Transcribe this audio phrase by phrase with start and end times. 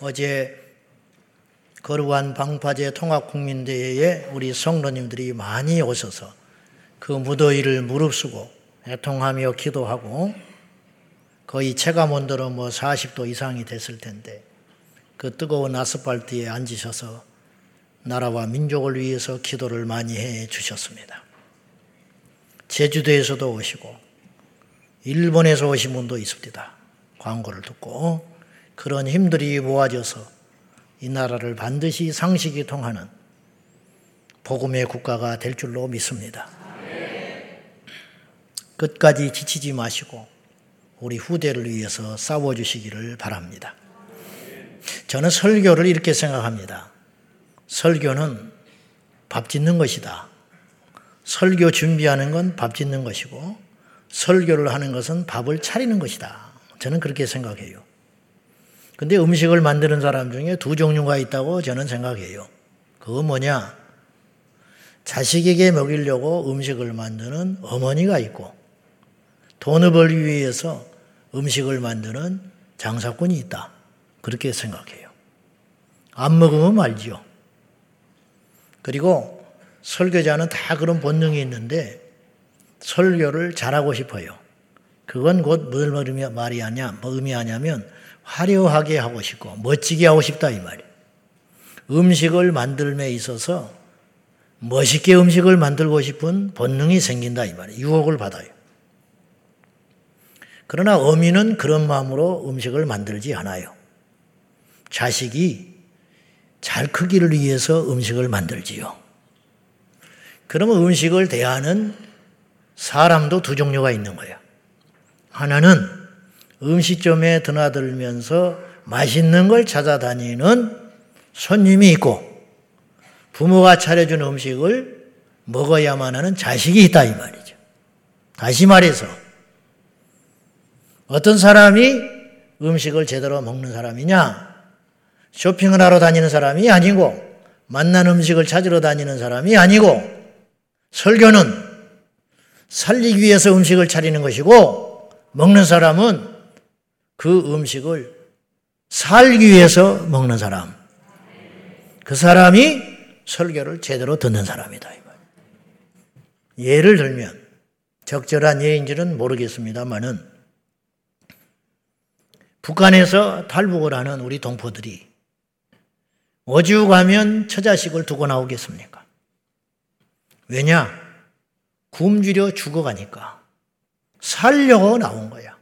[0.00, 0.60] 어제
[1.82, 6.32] 거룩한 방파제 통합국민대회에 우리 성도님들이 많이 오셔서
[6.98, 8.50] 그 무더위를 무릅쓰고
[8.88, 10.34] 애통하며 기도하고
[11.46, 14.42] 거의 체감 온도로 뭐 40도 이상이 됐을 텐데
[15.16, 17.24] 그 뜨거운 아스팔트에 앉으셔서
[18.02, 21.22] 나라와 민족을 위해서 기도를 많이 해 주셨습니다.
[22.68, 23.94] 제주도에서도 오시고
[25.04, 26.72] 일본에서 오신 분도 있습니다.
[27.18, 28.33] 광고를 듣고
[28.74, 30.26] 그런 힘들이 모아져서
[31.00, 33.08] 이 나라를 반드시 상식이 통하는
[34.42, 36.48] 복음의 국가가 될 줄로 믿습니다.
[38.76, 40.26] 끝까지 지치지 마시고
[41.00, 43.74] 우리 후대를 위해서 싸워주시기를 바랍니다.
[45.06, 46.90] 저는 설교를 이렇게 생각합니다.
[47.66, 48.52] 설교는
[49.28, 50.28] 밥 짓는 것이다.
[51.24, 53.56] 설교 준비하는 건 밥 짓는 것이고
[54.10, 56.52] 설교를 하는 것은 밥을 차리는 것이다.
[56.78, 57.82] 저는 그렇게 생각해요.
[58.96, 62.48] 근데 음식을 만드는 사람 중에 두 종류가 있다고 저는 생각해요.
[62.98, 63.76] 그거 뭐냐?
[65.04, 68.54] 자식에게 먹이려고 음식을 만드는 어머니가 있고
[69.60, 70.86] 돈을 벌기 위해서
[71.34, 72.40] 음식을 만드는
[72.78, 73.70] 장사꾼이 있다.
[74.20, 75.10] 그렇게 생각해요.
[76.12, 77.20] 안 먹으면 말지요.
[78.82, 79.44] 그리고
[79.82, 82.00] 설교자는 다 그런 본능이 있는데
[82.80, 84.38] 설교를 잘하고 싶어요.
[85.06, 85.90] 그건 곧뭘
[86.30, 87.86] 말이 하냐, 뭐 의미하냐면
[88.24, 90.90] 화려하게 하고 싶고 멋지게 하고 싶다 이 말이에요.
[91.90, 93.72] 음식을 만들매 있어서
[94.58, 97.80] 멋있게 음식을 만들고 싶은 본능이 생긴다 이 말이에요.
[97.80, 98.48] 유혹을 받아요.
[100.66, 103.74] 그러나 어미는 그런 마음으로 음식을 만들지 않아요.
[104.90, 105.74] 자식이
[106.62, 108.96] 잘 크기를 위해서 음식을 만들지요.
[110.46, 111.94] 그러면 음식을 대하는
[112.76, 114.36] 사람도 두 종류가 있는 거예요.
[115.30, 116.03] 하나는
[116.62, 120.76] 음식점에 드나들면서 맛있는 걸 찾아다니는
[121.32, 122.22] 손님이 있고
[123.32, 125.04] 부모가 차려준 음식을
[125.44, 127.56] 먹어야만 하는 자식이 있다 이 말이죠.
[128.36, 129.06] 다시 말해서
[131.06, 132.00] 어떤 사람이
[132.62, 134.54] 음식을 제대로 먹는 사람이냐?
[135.32, 137.22] 쇼핑을 하러 다니는 사람이 아니고
[137.66, 140.02] 만난 음식을 찾으러 다니는 사람이 아니고
[140.92, 141.52] 설교는
[142.68, 146.33] 살리기 위해서 음식을 차리는 것이고 먹는 사람은
[147.16, 148.14] 그 음식을
[148.88, 150.74] 살기 위해서 먹는 사람.
[152.04, 152.82] 그 사람이
[153.24, 154.90] 설교를 제대로 듣는 사람이다.
[156.58, 157.46] 예를 들면
[158.04, 160.32] 적절한 예인지는 모르겠습니다만은
[162.62, 165.06] 북한에서 탈북을 하는 우리 동포들이
[166.46, 169.04] 어주 가면 처자식을 두고 나오겠습니까?
[170.48, 170.90] 왜냐?
[171.90, 173.42] 굶주려 죽어가니까
[174.20, 175.53] 살려고 나온 거야.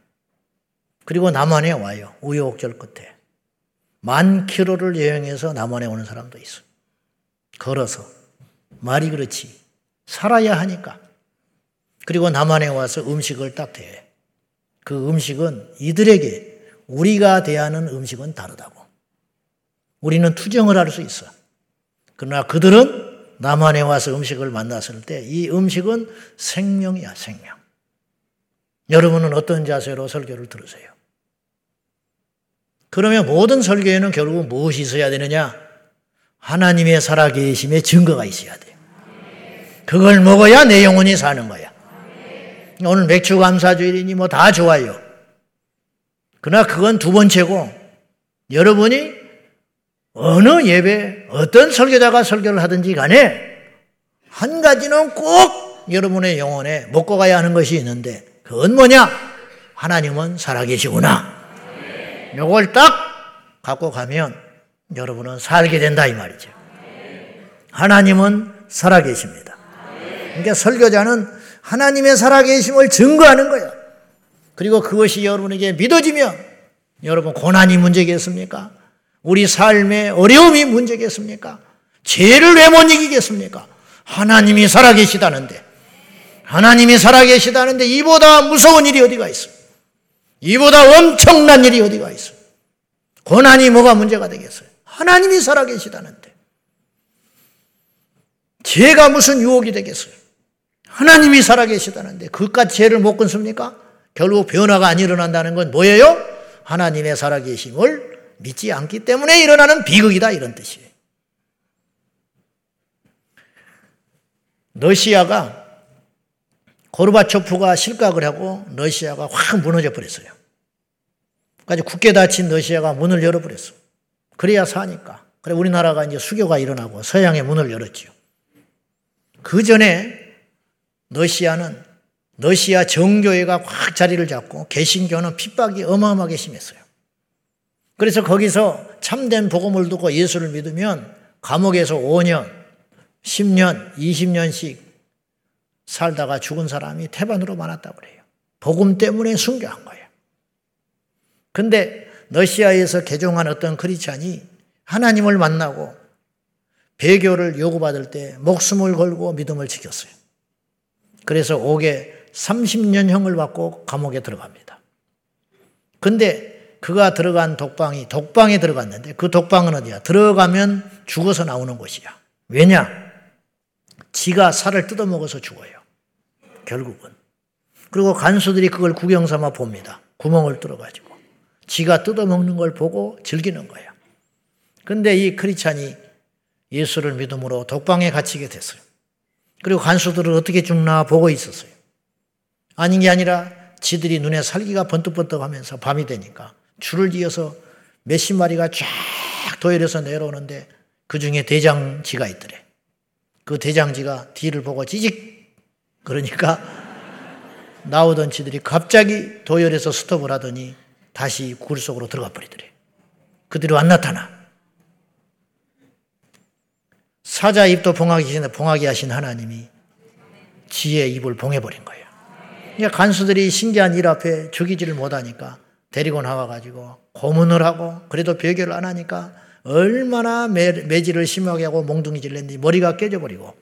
[1.05, 2.13] 그리고 남한에 와요.
[2.21, 3.13] 우여곡절 끝에.
[3.99, 6.61] 만 킬로를 여행해서 남한에 오는 사람도 있어.
[7.59, 8.05] 걸어서.
[8.79, 9.59] 말이 그렇지.
[10.05, 10.99] 살아야 하니까.
[12.05, 14.09] 그리고 남한에 와서 음식을 딱 대.
[14.83, 18.83] 그 음식은 이들에게 우리가 대하는 음식은 다르다고.
[20.01, 21.25] 우리는 투정을 할 수 있어.
[22.17, 27.57] 그러나 그들은 남한에 와서 음식을 만났을 때 이 음식은 생명이야, 생명.
[28.89, 30.92] 여러분은 어떤 자세로 설교를 들으세요?
[32.93, 35.55] 그러면 모든 설교에는 결국 무엇이 있어야 되느냐?
[36.37, 38.75] 하나님의 살아계심의 증거가 있어야 돼요.
[39.83, 41.71] 그걸 먹어야 내 영혼이 사는 거야.
[42.85, 44.95] 오늘 맥주 감사주일이니 뭐 다 좋아요.
[46.39, 47.73] 그러나 그건 두 번째고
[48.51, 49.11] 여러분이
[50.13, 53.41] 어느 예배, 어떤 설교자가 설교를 하든지 간에
[54.29, 59.09] 한 가지는 꼭 여러분의 영혼에 먹고 가야 하는 것이 있는데 그건 뭐냐?
[59.73, 61.42] 하나님은 살아계시구나.
[62.37, 62.93] 요걸 딱
[63.61, 64.35] 갖고 가면
[64.95, 66.49] 여러분은 살게 된다 이 말이죠.
[67.71, 69.55] 하나님은 살아계십니다.
[70.29, 71.27] 그러니까 설교자는
[71.61, 73.71] 하나님의 살아계심을 증거하는 거예요.
[74.55, 76.37] 그리고 그것이 여러분에게 믿어지면
[77.03, 78.71] 여러분 고난이 문제겠습니까?
[79.23, 81.59] 우리 삶의 어려움이 문제겠습니까?
[82.03, 83.65] 죄를 왜 못 이기겠습니까?
[84.03, 85.63] 하나님이 살아계시다는데
[86.43, 89.49] 하나님이 살아계시다는데 이보다 무서운 일이 어디가 있어?
[90.43, 92.33] 이보다 엄청난 일이 어디가 있어?
[93.23, 94.67] 고난이 뭐가 문제가 되겠어요?
[94.83, 96.33] 하나님이 살아계시다는데
[98.63, 100.13] 죄가 무슨 유혹이 되겠어요?
[100.87, 103.77] 하나님이 살아계시다는데 그깟 죄를 못 끊습니까?
[104.13, 106.17] 결국 변화가 안 일어난다는 건 뭐예요?
[106.65, 110.89] 하나님의 살아계심을 믿지 않기 때문에 일어나는 비극이다 이런 뜻이에요.
[114.73, 115.62] 러시아가
[116.93, 120.27] 고르바초프가 실각을 하고 러시아가 확 무너져 버렸어요.
[121.65, 123.73] 까지 굳게 닫힌 러시아가 문을 열어버렸어.
[124.37, 125.25] 그래야 사니까.
[125.41, 128.11] 그래 우리나라가 이제 수교가 일어나고 서양의 문을 열었지요.
[129.41, 130.19] 그 전에
[131.09, 131.83] 러시아는
[132.37, 136.79] 러시아 정교회가 확 자리를 잡고 개신교는 핍박이 어마어마하게 심했어요.
[137.97, 142.49] 그래서 거기서 참된 복음을 듣고 예수를 믿으면 감옥에서 5년,
[143.23, 144.82] 10년, 20년씩
[145.85, 148.21] 살다가 죽은 사람이 태반으로 많았다고 그래요.
[148.59, 150.05] 복음 때문에 순교한 거예요.
[151.51, 154.41] 근데 러시아에서 개종한 어떤 크리스찬이
[154.85, 155.95] 하나님을 만나고
[156.97, 160.11] 배교를 요구받을 때 목숨을 걸고 믿음을 지켰어요.
[161.25, 164.79] 그래서 옥에 30년형을 받고 감옥에 들어갑니다.
[165.99, 169.99] 근데 그가 들어간 독방이 독방에 들어갔는데 그 독방은 어디야?
[169.99, 172.13] 들어가면 죽어서 나오는 곳이야.
[172.49, 173.02] 왜냐?
[174.13, 175.71] 지가 살을 뜯어먹어서 죽어요.
[176.65, 177.11] 결국은.
[177.91, 180.01] 그리고 간수들이 그걸 구경 삼아 봅니다.
[180.17, 181.13] 구멍을 뚫어가지고.
[181.67, 183.93] 지가 뜯어먹는 걸 보고 즐기는 거야.
[184.85, 185.95] 근데 이 크리찬이
[186.71, 188.81] 예수를 믿음으로 독방에 갇히게 됐어요.
[189.63, 191.71] 그리고 간수들은 어떻게 죽나 보고 있었어요.
[192.75, 197.55] 아닌 게 아니라 지들이 눈에 살기가 번뜩번뜩 하면서 밤이 되니까 줄을 이어서
[198.03, 198.85] 몇십 마리가 쫙
[199.59, 200.67] 도열해서 내려오는데
[201.07, 202.62] 그 중에 대장지가 있더래.
[203.43, 205.55] 그 대장지가 뒤를 보고 찌직
[206.03, 206.59] 그러니까
[207.83, 210.75] 나오던 지들이 갑자기 도열해서 스톱을 하더니
[211.11, 212.71] 다시 굴 속으로 들어가 버리더래.
[213.49, 214.29] 그대로 안 나타나.
[217.23, 219.67] 사자 입도 봉하기 전에 봉하게 하신 하나님이
[220.69, 222.05] 지의 입을 봉해버린 거예요.
[222.75, 225.59] 그러니까 간수들이 신기한 일 앞에 죽이지를 못하니까
[225.91, 232.57] 데리고 나와가지고 고문을 하고 그래도 배교를 안 하니까 얼마나 매, 매질을 심하게 하고 몽둥이질 냈는지
[232.57, 233.55] 머리가 깨져버리고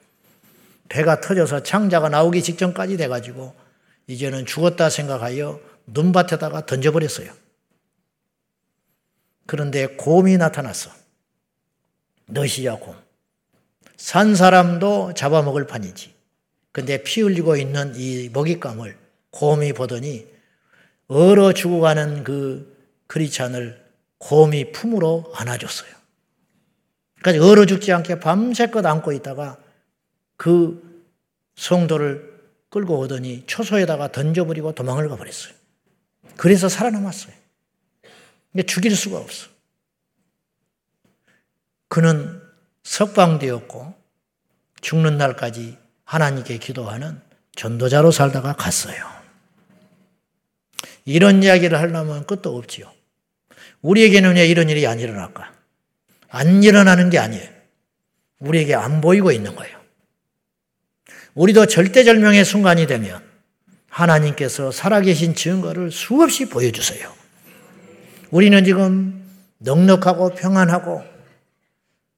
[0.89, 3.55] 배가 터져서 창자가 나오기 직전까지 돼가지고
[4.07, 7.31] 이제는 죽었다 생각하여 눈밭에다가 던져버렸어요.
[9.45, 10.91] 그런데 곰이 나타났어.
[12.25, 12.95] 너시야 곰.
[13.97, 16.13] 산 사람도 잡아먹을 판이지.
[16.71, 18.97] 근데 피 흘리고 있는 이 먹잇감을
[19.31, 20.27] 곰이 보더니
[21.07, 22.77] 얼어 죽어가는 그
[23.07, 23.81] 크리찬을
[24.21, 25.89] 곰이 품으로 안아줬어요.
[27.21, 29.57] 그러니까 얼어 죽지 않게 밤새껏 안고 있다가
[30.37, 31.03] 그
[31.55, 32.31] 성도를
[32.69, 35.53] 끌고 오더니 초소에다가 던져버리고 도망을 가버렸어요.
[36.37, 37.33] 그래서 살아남았어요.
[38.51, 39.49] 근데 죽일 수가 없어.
[41.87, 42.41] 그는
[42.83, 43.93] 석방되었고
[44.81, 47.19] 죽는 날까지 하나님께 기도하는
[47.55, 49.03] 전도자로 살다가 갔어요.
[51.05, 52.91] 이런 이야기를 하려면 끝도 없지요.
[53.81, 55.51] 우리에게는 왜 이런 일이 안 일어날까?
[56.29, 57.49] 안 일어나는 게 아니에요.
[58.39, 59.79] 우리에게 안 보이고 있는 거예요.
[61.33, 63.21] 우리도 절대절명의 순간이 되면
[63.89, 67.11] 하나님께서 살아계신 증거를 수없이 보여주세요.
[68.31, 69.21] 우리는 지금
[69.59, 71.03] 넉넉하고 평안하고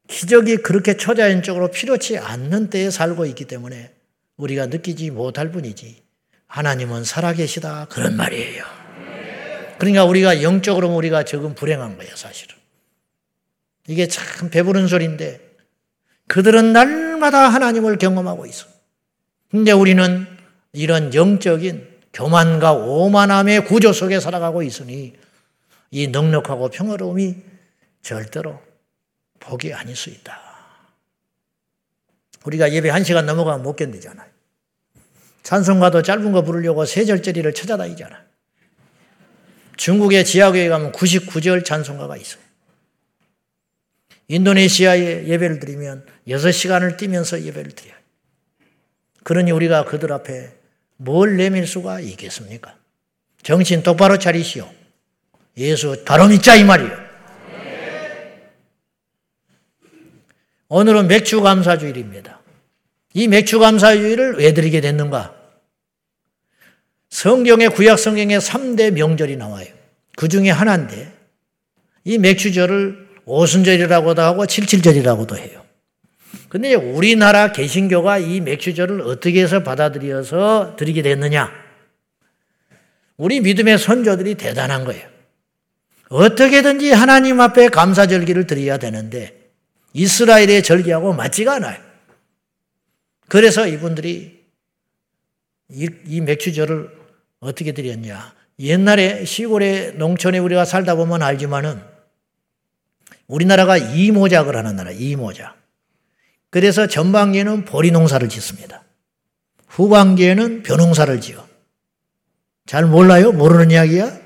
[0.08, 3.92] 기적이 그렇게 초자연적으로 필요치 않는 때에 살고 있기 때문에
[4.38, 6.04] 우리가 느끼지 못할 뿐이지
[6.48, 8.83] 하나님은 살아계시다 그런 말이에요.
[9.84, 12.56] 그러니까 우리가 영적으로 우리가 적은 불행한 거예요 사실은.
[13.88, 15.42] 이게 참 배부른 소리인데
[16.28, 18.66] 그들은 날마다 하나님을 경험하고 있어.
[19.52, 20.26] 근데 우리는
[20.72, 25.16] 이런 영적인 교만과 오만함의 구조 속에 살아가고 있으니
[25.92, 27.36] 이 넉넉하고 평화로움이
[28.02, 28.62] 절대로
[29.42, 30.42] 복이 아닐 수 있다.
[32.46, 34.30] 우리가 예배 한 시간 넘어가면 못 견디잖아요.
[35.44, 38.33] 찬송가도 짧은 거 부르려고 세 절짜리를 찾아다니잖아.
[39.78, 42.42] 중국의 지하교회 가면 99절 찬송가가 있어요.
[44.28, 47.96] 인도네시아에 예배를 드리면 6시간을 뛰면서 예배를 드려요.
[49.24, 50.52] 그러니 우리가 그들 앞에
[50.98, 52.76] 뭘 내밀 수가 있겠습니까?
[53.42, 54.70] 정신 똑바로 차리시오.
[55.58, 57.04] 예수 바로 믿자 이 말이에요.
[60.70, 62.42] 오늘은 맥주 감사주일입니다.
[63.14, 65.43] 이 맥주 감사주일을 왜 드리게 됐는가?
[67.14, 69.68] 성경의 구약 성경에 3대 명절이 나와요.
[70.16, 71.14] 그 중에 하나인데
[72.06, 75.64] 이 맥주절을 오순절이라고도 하고 칠칠절이라고도 해요.
[76.50, 81.52] 근데 우리나라 개신교가 이 맥주절을 어떻게 해서 받아들여서 드리게 됐느냐?
[83.18, 85.08] 우리 믿음의 선조들이 대단한 거예요.
[86.10, 89.52] 어떻게든지 하나님 앞에 감사 절기를 드려야 되는데
[89.94, 91.80] 이스라엘의 절기하고 맞지가 않아요.
[93.28, 94.42] 그래서 이분들이
[95.70, 97.03] 이, 이 맥주절을
[97.44, 98.34] 어떻게 드렸냐?
[98.60, 101.82] 옛날에 시골에 농촌에 우리가 살다 보면 알지만은
[103.28, 105.58] 우리나라가 이모작을 하는 나라, 이모작.
[106.50, 108.84] 그래서 전반기에는 보리 농사를 짓습니다.
[109.68, 111.46] 후반기에는 벼농사를 지어.
[112.66, 113.32] 잘 몰라요?
[113.32, 114.20] 모르는 이야기야?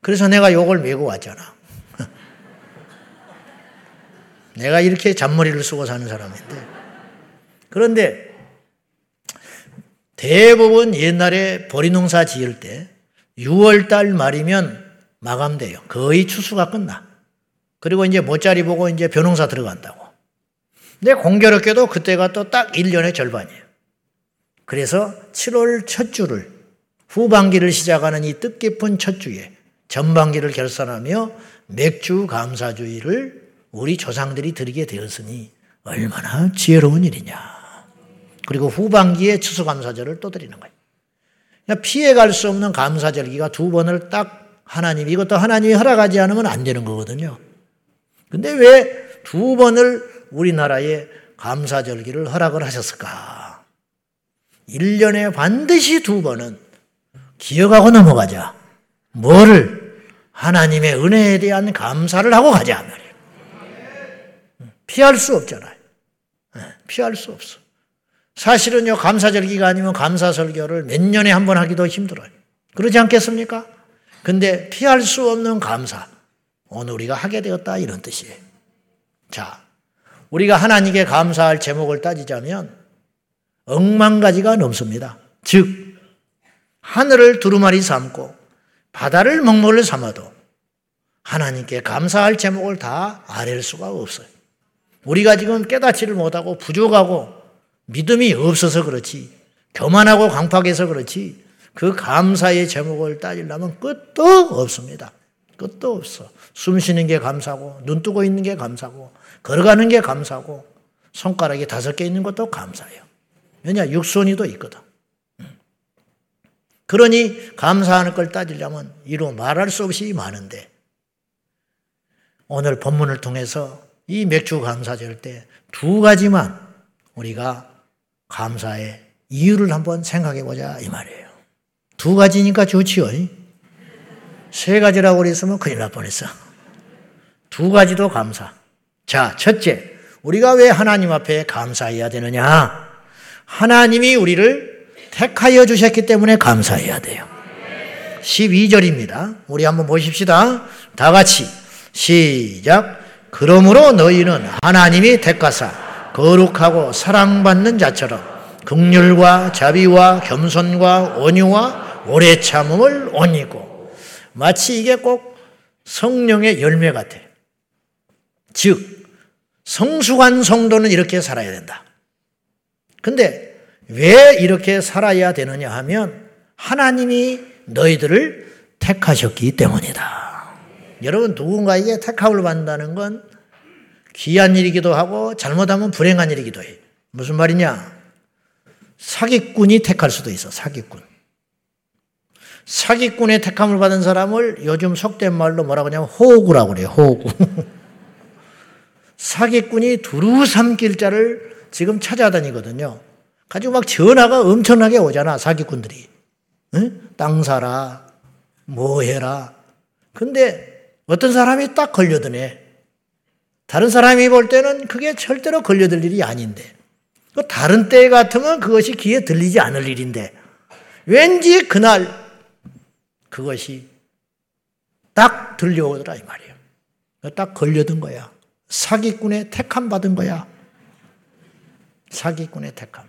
[0.00, 1.54] 그래서 내가 욕을 메고 왔잖아.
[4.56, 6.66] 내가 이렇게 잔머리를 쓰고 사는 사람인데.
[7.70, 8.33] 그런데
[10.24, 12.88] 대부분 옛날에 보리농사 지을 때
[13.38, 14.82] 6월달 말이면
[15.18, 15.78] 마감돼요.
[15.88, 17.06] 거의 추수가 끝나.
[17.78, 20.02] 그리고 이제 모짜리 보고 이제 벼농사 들어간다고.
[20.98, 23.62] 근데 공교롭게도 그때가 또 딱 1년의 절반이에요.
[24.64, 26.50] 그래서 7월 첫 주를
[27.08, 29.52] 후반기를 시작하는 이 뜻깊은 첫 주에
[29.88, 31.32] 전반기를 결산하며
[31.66, 35.50] 맥주 감사주의를 우리 조상들이 드리게 되었으니
[35.82, 37.53] 얼마나 지혜로운 일이냐.
[38.46, 41.80] 그리고 후반기에 추수감사절을 또 드리는 거예요.
[41.80, 47.38] 피해갈 수 없는 감사절기가 두 번을 딱 하나님, 이것도 하나님이 허락하지 않으면 안 되는 거거든요.
[48.28, 53.64] 근데 왜 두 번을 우리나라에 감사절기를 허락을 하셨을까?
[54.68, 56.58] 1년에 반드시 두 번은
[57.38, 58.54] 기억하고 넘어가자.
[59.12, 59.82] 뭐를?
[60.32, 62.84] 하나님의 은혜에 대한 감사를 하고 가자.
[64.86, 65.74] 피할 수 없잖아요.
[66.56, 67.58] 예, 피할 수 없어.
[68.36, 72.28] 사실은요, 감사절기가 아니면 감사설교를 몇 년에 한 번 하기도 힘들어요.
[72.74, 73.66] 그러지 않겠습니까?
[74.22, 76.08] 근데 피할 수 없는 감사.
[76.68, 77.78] 오늘 우리가 하게 되었다.
[77.78, 78.34] 이런 뜻이에요.
[79.30, 79.60] 자,
[80.30, 82.74] 우리가 하나님께 감사할 제목을 따지자면
[83.66, 85.18] 억만 가지가 넘습니다.
[85.44, 85.68] 즉,
[86.80, 88.34] 하늘을 두루마리 삼고
[88.92, 90.32] 바다를 먹물을 삼아도
[91.22, 94.26] 하나님께 감사할 제목을 다 아랠 수가 없어요.
[95.04, 97.32] 우리가 지금 깨닫지를 못하고 부족하고
[97.86, 99.30] 믿음이 없어서 그렇지,
[99.74, 105.12] 교만하고 강팍해서 그렇지, 그 감사의 제목을 따지려면 끝도 없습니다.
[105.56, 106.30] 끝도 없어.
[106.52, 109.12] 숨 쉬는 게 감사고, 눈 뜨고 있는 게 감사고,
[109.42, 110.66] 걸어가는 게 감사고,
[111.12, 113.02] 손가락이 다섯 개 있는 것도 감사해요.
[113.62, 114.80] 왜냐, 육손이도 있거든.
[116.86, 120.70] 그러니 감사하는 걸 따지려면 이루 말할 수 없이 많은데
[122.46, 126.60] 오늘 본문을 통해서 이 맥주 감사절 때 두 가지만
[127.16, 127.73] 우리가
[128.28, 131.26] 감사의 이유를 한번 생각해 보자 이 말이에요.
[131.96, 133.08] 두 가지니까 좋지요.
[134.50, 136.26] 세 가지라고 그랬으면 큰일 날 뻔했어.
[137.50, 138.52] 두 가지도 감사.
[139.06, 142.88] 자, 첫째, 우리가 왜 하나님 앞에 감사해야 되느냐?
[143.44, 147.28] 하나님이 우리를 택하여 주셨기 때문에 감사해야 돼요.
[148.22, 149.36] 12절입니다.
[149.46, 150.64] 우리 한번 보십시다.
[150.96, 151.46] 다 같이
[151.92, 153.00] 시작.
[153.30, 155.83] 그러므로 너희는 하나님이 택하사
[156.14, 158.22] 거룩하고 사랑받는 자처럼
[158.64, 163.92] 극률과 자비와 겸손과 온유와 오래 참음을 온이고
[164.32, 165.36] 마치 이게 꼭
[165.84, 167.18] 성령의 열매 같아.
[168.52, 169.04] 즉
[169.64, 171.84] 성숙한 성도는 이렇게 살아야 된다.
[173.02, 173.54] 근데
[173.88, 180.54] 왜 이렇게 살아야 되느냐 하면 하나님이 너희들을 택하셨기 때문이다.
[181.02, 183.22] 여러분 누군가에게 택함을 받는다는 건
[184.14, 186.78] 귀한 일이기도 하고 잘못하면 불행한 일이기도 해.
[187.10, 187.92] 무슨 말이냐?
[188.96, 190.50] 사기꾼이 택할 수도 있어.
[190.50, 191.00] 사기꾼.
[192.64, 196.88] 사기꾼의 택함을 받은 사람을 요즘 속된 말로 뭐라고 하냐면 호구라고 그래요.
[196.88, 197.30] 호구.
[199.16, 203.00] 사기꾼이 두루 삼길 자를 지금 찾아다니거든요.
[203.48, 206.08] 가지고 막 전화가 엄청나게 오잖아, 사기꾼들이.
[206.74, 207.08] 응?
[207.16, 208.06] 땅 사라,
[208.64, 209.54] 뭐 해라.
[210.12, 212.63] 근데 어떤 사람이 딱 걸려드네.
[213.66, 216.74] 다른 사람이 볼 때는 그게 절대로 걸려들 일이 아닌데.
[217.34, 220.32] 그 다른 때 같으면 그것이 귀에 들리지 않을 일인데.
[221.06, 222.08] 왠지 그날
[223.28, 223.88] 그것이
[225.12, 226.54] 딱 들려오더라, 이 말이에요.
[227.34, 228.30] 딱 걸려든 거야.
[228.68, 230.46] 사기꾼의 택함 받은 거야.
[232.10, 233.08] 사기꾼의 택함.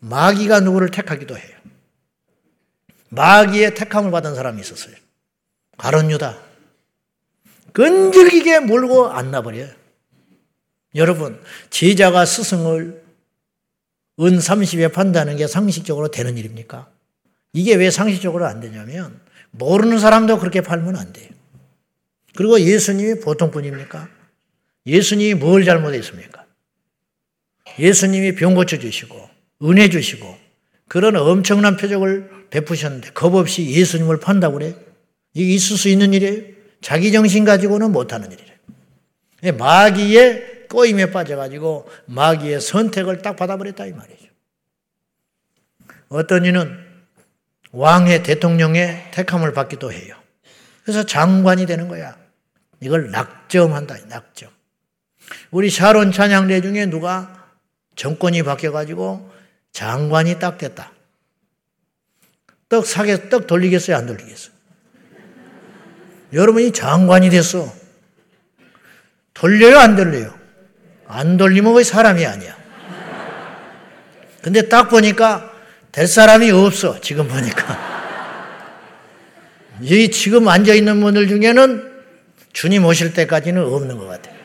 [0.00, 1.56] 마귀가 누구를 택하기도 해요.
[3.08, 4.94] 마귀의 택함을 받은 사람이 있었어요.
[5.76, 6.45] 가론 유다.
[7.76, 9.68] 끈질기게 몰고 안나버려요.
[10.94, 13.04] 여러분, 제자가 스승을
[14.18, 16.88] 은 30에 판다는 게 상식적으로 되는 일입니까?
[17.52, 21.28] 이게 왜 상식적으로 안 되냐면, 모르는 사람도 그렇게 팔면 안 돼요.
[22.34, 24.08] 그리고 예수님이 보통 분입니까?
[24.86, 26.46] 예수님이 뭘 잘못했습니까?
[27.78, 29.28] 예수님이 병 고쳐주시고,
[29.64, 30.38] 은혜 주시고
[30.88, 34.74] 그런 엄청난 표적을 베푸셨는데 겁 없이 예수님을 판다고 그래?
[35.34, 36.55] 이게 있을 수 있는 일이에요?
[36.86, 38.56] 자기 정신 가지고는 못하는 일이래요.
[39.42, 44.28] 예, 마귀의 꼬임에 빠져가지고 마귀의 선택을 딱 받아버렸다 이 말이죠.
[46.10, 46.78] 어떤 이는
[47.72, 50.14] 왕의 대통령의 택함을 받기도 해요.
[50.84, 52.16] 그래서 장관이 되는 거야.
[52.78, 54.48] 이걸 낙점한다, 낙점.
[55.50, 57.48] 우리 샤론 찬양대 중에 누가
[57.96, 59.28] 정권이 바뀌어가지고
[59.72, 60.92] 장관이 딱 됐다.
[62.68, 63.96] 떡 사게, 떡 돌리겠어요?
[63.96, 64.55] 안 돌리겠어요?
[66.36, 67.72] 여러분이 장관이 됐어.
[69.32, 70.34] 돌려요, 안 돌려요?
[71.06, 72.54] 안 돌리면 거의 사람이 아니야.
[74.42, 75.50] 근데 딱 보니까
[75.92, 77.96] 될 사람이 없어, 지금 보니까.
[79.80, 82.04] 이 지금 앉아있는 분들 중에는
[82.52, 84.36] 주님 오실 때까지는 없는 것 같아요.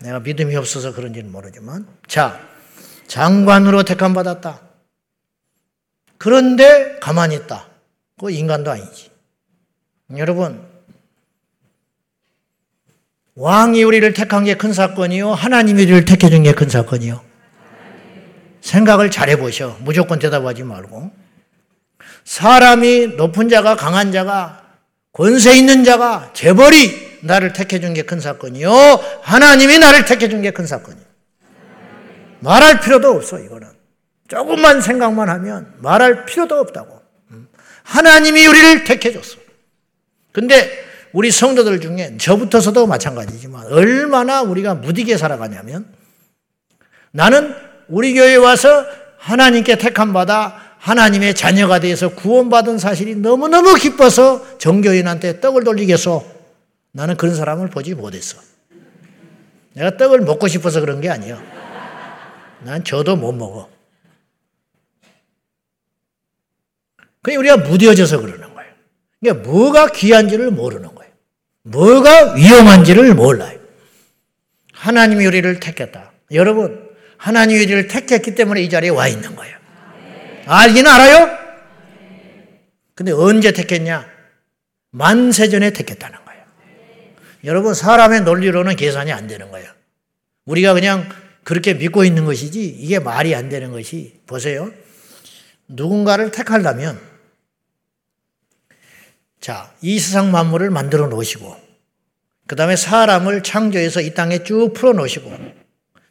[0.00, 1.86] 내가 믿음이 없어서 그런지는 모르지만.
[2.06, 2.40] 자,
[3.06, 4.60] 장관으로 택함받았다.
[6.16, 7.66] 그런데 가만히 있다.
[8.18, 9.10] 그 인간도 아니지.
[10.16, 10.65] 여러분,
[13.36, 15.32] 왕이 우리를 택한 게 큰 사건이요.
[15.32, 17.22] 하나님이 우리를 택해준 게 큰 사건이요.
[18.62, 19.76] 생각을 잘 해보셔.
[19.80, 21.10] 무조건 대답하지 말고.
[22.24, 24.62] 사람이 높은 자가 강한 자가
[25.12, 28.72] 권세 있는 자가 재벌이 나를 택해준 게 큰 사건이요.
[29.22, 31.04] 하나님이 나를 택해준 게 큰 사건이요.
[32.40, 33.68] 말할 필요도 없어, 이거는.
[34.28, 37.00] 조금만 생각만 하면 말할 필요도 없다고.
[37.84, 39.36] 하나님이 우리를 택해줬어.
[40.32, 40.85] 근데
[41.16, 45.86] 우리 성도들 중에 저부터서도 마찬가지지만 얼마나 우리가 무디게 살아가냐면
[47.10, 47.54] 나는
[47.88, 48.84] 우리 교회에 와서
[49.16, 56.22] 하나님께 택함 받아 하나님의 자녀가 되어서 구원받은 사실이 너무너무 기뻐서 정교인한테 떡을 돌리겠어.
[56.92, 58.36] 나는 그런 사람을 보지 못했어.
[59.72, 61.42] 내가 떡을 먹고 싶어서 그런 게 아니야.
[62.60, 63.70] 난 저도 못 먹어.
[67.22, 68.72] 그냥 우리가 무뎌져서 그러는 거예요.
[69.18, 70.95] 그러니까 뭐가 귀한지를 모르는 거예요.
[71.66, 73.58] 뭐가 위험한지를 몰라요.
[74.72, 76.12] 하나님이 우리를 택했다.
[76.32, 79.56] 여러분, 하나님이 우리를 택했기 때문에 이 자리에 와 있는 거예요.
[80.46, 81.30] 알기는 알아요?
[82.94, 84.06] 근데 언제 택했냐?
[84.92, 86.42] 만세 전에 택했다는 거예요.
[87.44, 89.68] 여러분, 사람의 논리로는 계산이 안 되는 거예요.
[90.44, 91.08] 우리가 그냥
[91.42, 94.70] 그렇게 믿고 있는 것이지 이게 말이 안 되는 것이 보세요.
[95.66, 97.00] 누군가를 택하려면
[99.46, 101.56] 자, 이 세상 만물을 만들어 놓으시고
[102.48, 105.32] 그 다음에 사람을 창조해서 이 땅에 쭉 풀어 놓으시고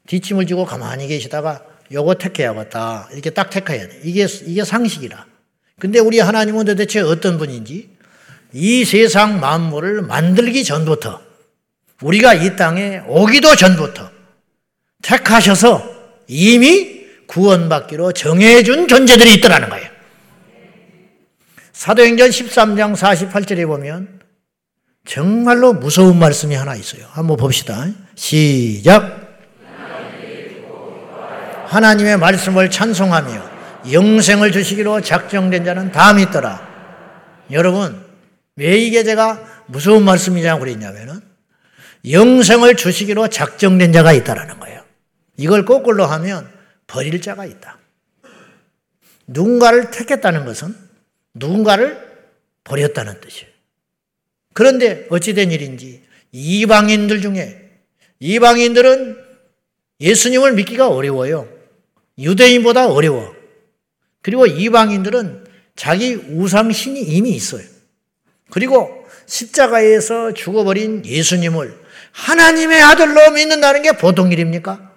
[0.07, 3.09] 뒷짐을 지고 가만히 계시다가 요거 택해야겠다.
[3.11, 3.99] 이렇게 딱 택해야 돼.
[4.05, 5.25] 이게, 이게 상식이라.
[5.79, 7.89] 근데 우리 하나님은 도대체 어떤 분인지
[8.53, 11.19] 이 세상 만물을 만들기 전부터
[12.03, 14.11] 우리가 이 땅에 오기도 전부터
[15.01, 15.83] 택하셔서
[16.29, 19.94] 이미 구원받기로 정해준 존재들이 있더라는 거예요.
[21.75, 24.21] 사도행전 13장 48절에 보면
[25.05, 27.05] 정말로 무서운 말씀이 하나 있어요.
[27.11, 27.85] 한번 봅시다.
[28.15, 29.25] 시작.
[31.67, 36.65] 하나님의 말씀을 찬송하며 영생을 주시기로 작정된 자는 다 믿더라.
[37.51, 38.01] 여러분,
[38.55, 41.19] 왜 이게 제가 무서운 말씀이냐고 그랬냐면은
[42.09, 44.81] 영생을 주시기로 작정된 자가 있다라는 거예요.
[45.35, 46.49] 이걸 거꾸로 하면
[46.87, 47.77] 버릴 자가 있다.
[49.27, 50.85] 누군가를 택했다는 것은
[51.35, 51.97] 누군가를
[52.63, 53.51] 버렸다는 뜻이에요.
[54.53, 57.69] 그런데 어찌된 일인지 이방인들 중에
[58.19, 59.17] 이방인들은
[59.99, 61.47] 예수님을 믿기가 어려워요.
[62.17, 63.35] 유대인보다 어려워.
[64.21, 65.45] 그리고 이방인들은
[65.75, 67.63] 자기 우상신이 이미 있어요.
[68.49, 71.77] 그리고 십자가에서 죽어버린 예수님을
[72.11, 74.93] 하나님의 아들로 믿는다는 게 보통 일입니까?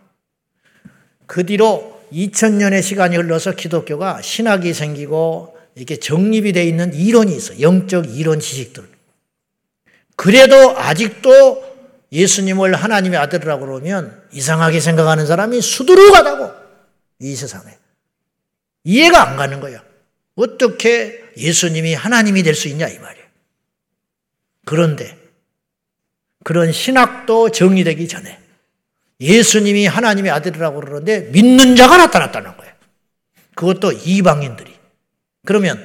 [1.27, 7.61] 그 뒤로 2000년의 시간이 흘러서 기독교가 신학이 생기고 이렇게 정립이 되어 있는 이론이 있어.
[7.61, 8.89] 영적 이론 지식들.
[10.17, 11.69] 그래도 아직도
[12.11, 16.51] 예수님을 하나님의 아들이라고 그러면 이상하게 생각하는 사람이 수두룩하다고.
[17.21, 17.71] 이 세상에.
[18.83, 19.83] 이해가 안 가는 거야.
[20.35, 23.27] 어떻게 예수님이 하나님이 될 수 있냐 이 말이에요.
[24.65, 25.17] 그런데
[26.43, 28.39] 그런 신학도 정리되기 전에
[29.21, 32.73] 예수님이 하나님의 아들이라고 그러는데 믿는 자가 나타났다는 거예요.
[33.55, 34.78] 그것도 이방인들이.
[35.49, 35.83] 그러면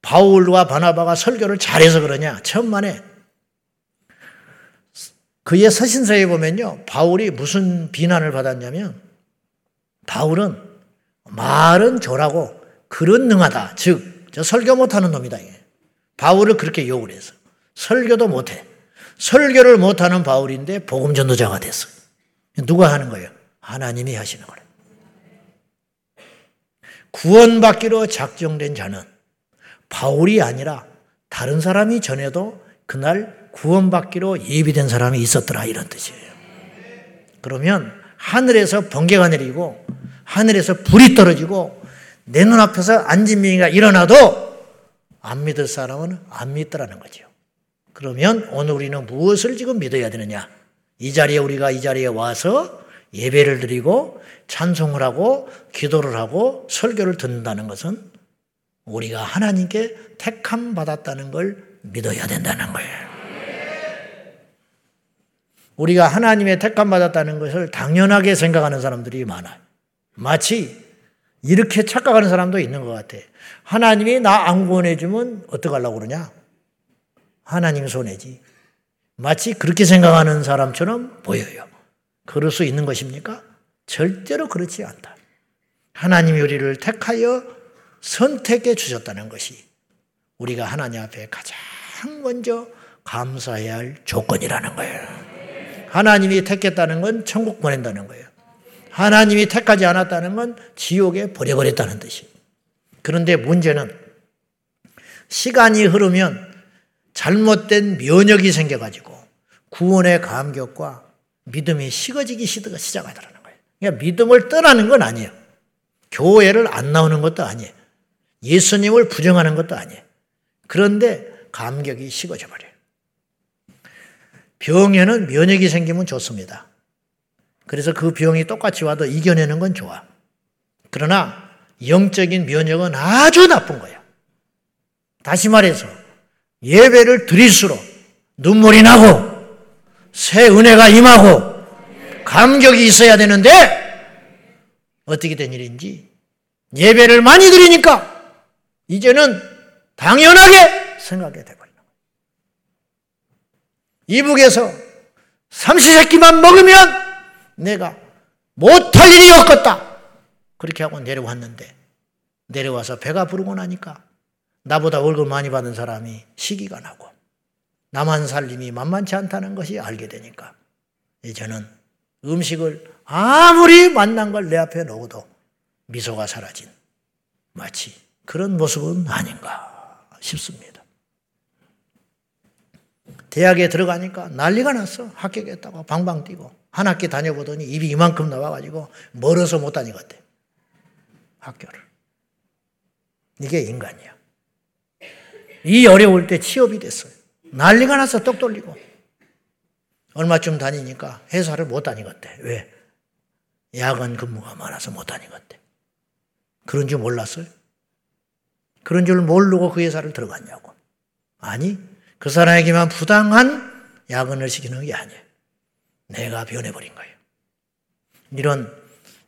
[0.00, 2.38] 바울과 바나바가 설교를 잘해서 그러냐?
[2.44, 3.02] 천만에
[5.42, 6.84] 그의 서신서에 보면요.
[6.86, 8.94] 바울이 무슨 비난을 받았냐면
[10.06, 10.56] 바울은
[11.24, 12.54] 말은 조라고
[12.86, 13.74] 글은 능하다.
[13.74, 15.36] 즉, 저 설교 못하는 놈이다.
[16.16, 17.34] 바울을 그렇게 욕을 해서.
[17.74, 18.64] 설교도 못해.
[19.18, 21.88] 설교를 못하는 바울인데 복음 전도자가 됐어.
[22.66, 23.30] 누가 하는 거예요?
[23.58, 24.61] 하나님이 하시는 거예요.
[27.12, 29.00] 구원받기로 작정된 자는
[29.88, 30.86] 바울이 아니라
[31.28, 36.32] 다른 사람이 전해도 그날 구원받기로 예비된 사람이 있었더라 이런 뜻이에요.
[37.40, 39.84] 그러면 하늘에서 번개가 내리고
[40.24, 41.82] 하늘에서 불이 떨어지고
[42.24, 44.14] 내 눈앞에서 안진명이가 일어나도
[45.20, 47.24] 안 믿을 사람은 안 믿더라는 거죠.
[47.92, 50.48] 그러면 오늘 우리는 무엇을 지금 믿어야 되느냐?
[50.98, 52.81] 이 자리에 우리가 이 자리에 와서
[53.12, 58.10] 예배를 드리고 찬송을 하고 기도를 하고 설교를 듣는다는 것은
[58.84, 63.12] 우리가 하나님께 택함 받았다는 걸 믿어야 된다는 거예요.
[65.76, 69.56] 우리가 하나님의 택함 받았다는 것을 당연하게 생각하는 사람들이 많아요.
[70.14, 70.82] 마치
[71.42, 73.16] 이렇게 착각하는 사람도 있는 것 같아.
[73.64, 76.30] 하나님이 나 안 구원해주면 어떡하려고 그러냐?
[77.44, 78.40] 하나님 손해지.
[79.16, 81.71] 마치 그렇게 생각하는 사람처럼 보여요.
[82.26, 83.42] 그럴 수 있는 것입니까?
[83.86, 85.16] 절대로 그렇지 않다.
[85.94, 87.44] 하나님이 우리를 택하여
[88.00, 89.64] 선택해 주셨다는 것이
[90.38, 91.56] 우리가 하나님 앞에 가장
[92.22, 92.66] 먼저
[93.04, 95.08] 감사해야 할 조건이라는 거예요.
[95.90, 98.26] 하나님이 택했다는 건 천국 보낸다는 거예요.
[98.90, 102.30] 하나님이 택하지 않았다는 건 지옥에 버려버렸다는 뜻이에요.
[103.02, 103.94] 그런데 문제는
[105.28, 106.52] 시간이 흐르면
[107.14, 109.16] 잘못된 면역이 생겨가지고
[109.70, 111.11] 구원의 감격과
[111.44, 113.58] 믿음이 식어지기 시작하더라는 거예요.
[113.78, 115.30] 그러니까 믿음을 떠나는 건 아니에요.
[116.10, 117.72] 교회를 안 나오는 것도 아니에요.
[118.42, 120.02] 예수님을 부정하는 것도 아니에요.
[120.66, 122.70] 그런데 감격이 식어져 버려요.
[124.58, 126.68] 병에는 면역이 생기면 좋습니다.
[127.66, 130.04] 그래서 그 병이 똑같이 와도 이겨내는 건 좋아.
[130.90, 131.50] 그러나
[131.86, 134.00] 영적인 면역은 아주 나쁜 거야.
[135.22, 135.86] 다시 말해서
[136.62, 137.78] 예배를 드릴수록
[138.36, 139.31] 눈물이 나고
[140.12, 141.52] 새 은혜가 임하고
[142.24, 143.82] 감격이 있어야 되는데
[145.04, 146.10] 어떻게 된 일인지
[146.76, 148.22] 예배를 많이 드리니까
[148.88, 149.40] 이제는
[149.96, 150.96] 당연하게
[151.44, 151.92] 되버리는 거예요.
[154.06, 154.72] 이북에서
[155.50, 157.02] 삼시세끼만 먹으면
[157.56, 157.96] 내가
[158.54, 159.92] 못할 일이 없겠다.
[160.56, 161.74] 그렇게 하고 내려왔는데
[162.46, 164.04] 내려와서 배가 부르고 나니까
[164.64, 167.08] 나보다 월급 많이 받은 사람이 시기가 나고
[167.92, 170.54] 나만 살림이 만만치 않다는 것이 알게 되니까
[171.34, 171.66] 저는
[172.24, 175.28] 음식을 아무리 만난 걸 내 앞에 놓어도
[175.86, 176.68] 미소가 사라진
[177.52, 180.82] 마치 그런 모습은 아닌가 싶습니다.
[183.28, 185.06] 대학에 들어가니까 난리가 났어.
[185.14, 190.20] 합격했다고 방방 뛰고 한 학기 다녀보더니 입이 이만큼 나와가지고 멀어서 못 다니겠대.
[191.40, 191.80] 학교를.
[193.40, 194.14] 이게 인간이야.
[195.64, 197.12] 이 어려울 때 취업이 됐어요.
[197.52, 198.76] 난리가 나서 떡 돌리고.
[200.14, 202.38] 얼마쯤 다니니까 회사를 못 다니겠대.
[202.40, 202.70] 왜?
[203.76, 205.58] 야간 근무가 많아서 못 다니겠대.
[206.66, 207.46] 그런 줄 몰랐어요?
[208.82, 210.74] 그런 줄 모르고 그 회사를 들어갔냐고.
[211.38, 211.78] 아니,
[212.18, 213.70] 그 사람에게만 부당한
[214.10, 215.20] 야근을 시키는 게 아니에요.
[216.08, 217.12] 내가 변해버린 거예요.
[218.32, 218.82] 이런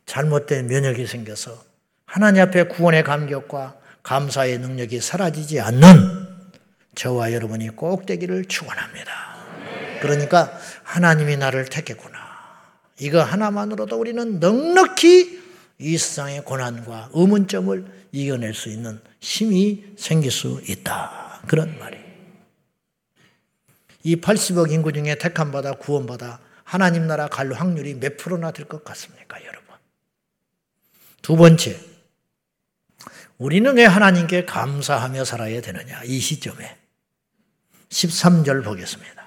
[0.05, 1.63] 잘못된 면역이 생겨서
[2.05, 6.14] 하나님 앞에 구원의 감격과 감사의 능력이 사라지지 않는
[6.95, 9.11] 저와 여러분이 꼭 되기를 축원합니다.
[10.01, 12.17] 그러니까 하나님이 나를 택했구나.
[12.99, 15.43] 이거 하나만으로도 우리는 넉넉히
[15.79, 21.41] 이 세상의 고난과 의문점을 이겨낼 수 있는 힘이 생길 수 있다.
[21.47, 22.05] 그런 말이에요.
[24.03, 29.43] 이 80억 인구 중에 택함받아 구원받아 하나님 나라 갈 확률이 몇 프로나 될 것 같습니까,
[29.43, 29.75] 여러분?
[31.21, 31.77] 두 번째,
[33.37, 36.77] 우리는 왜 하나님께 감사하며 살아야 되느냐, 이 시점에.
[37.95, 39.25] 13절 보겠습니다.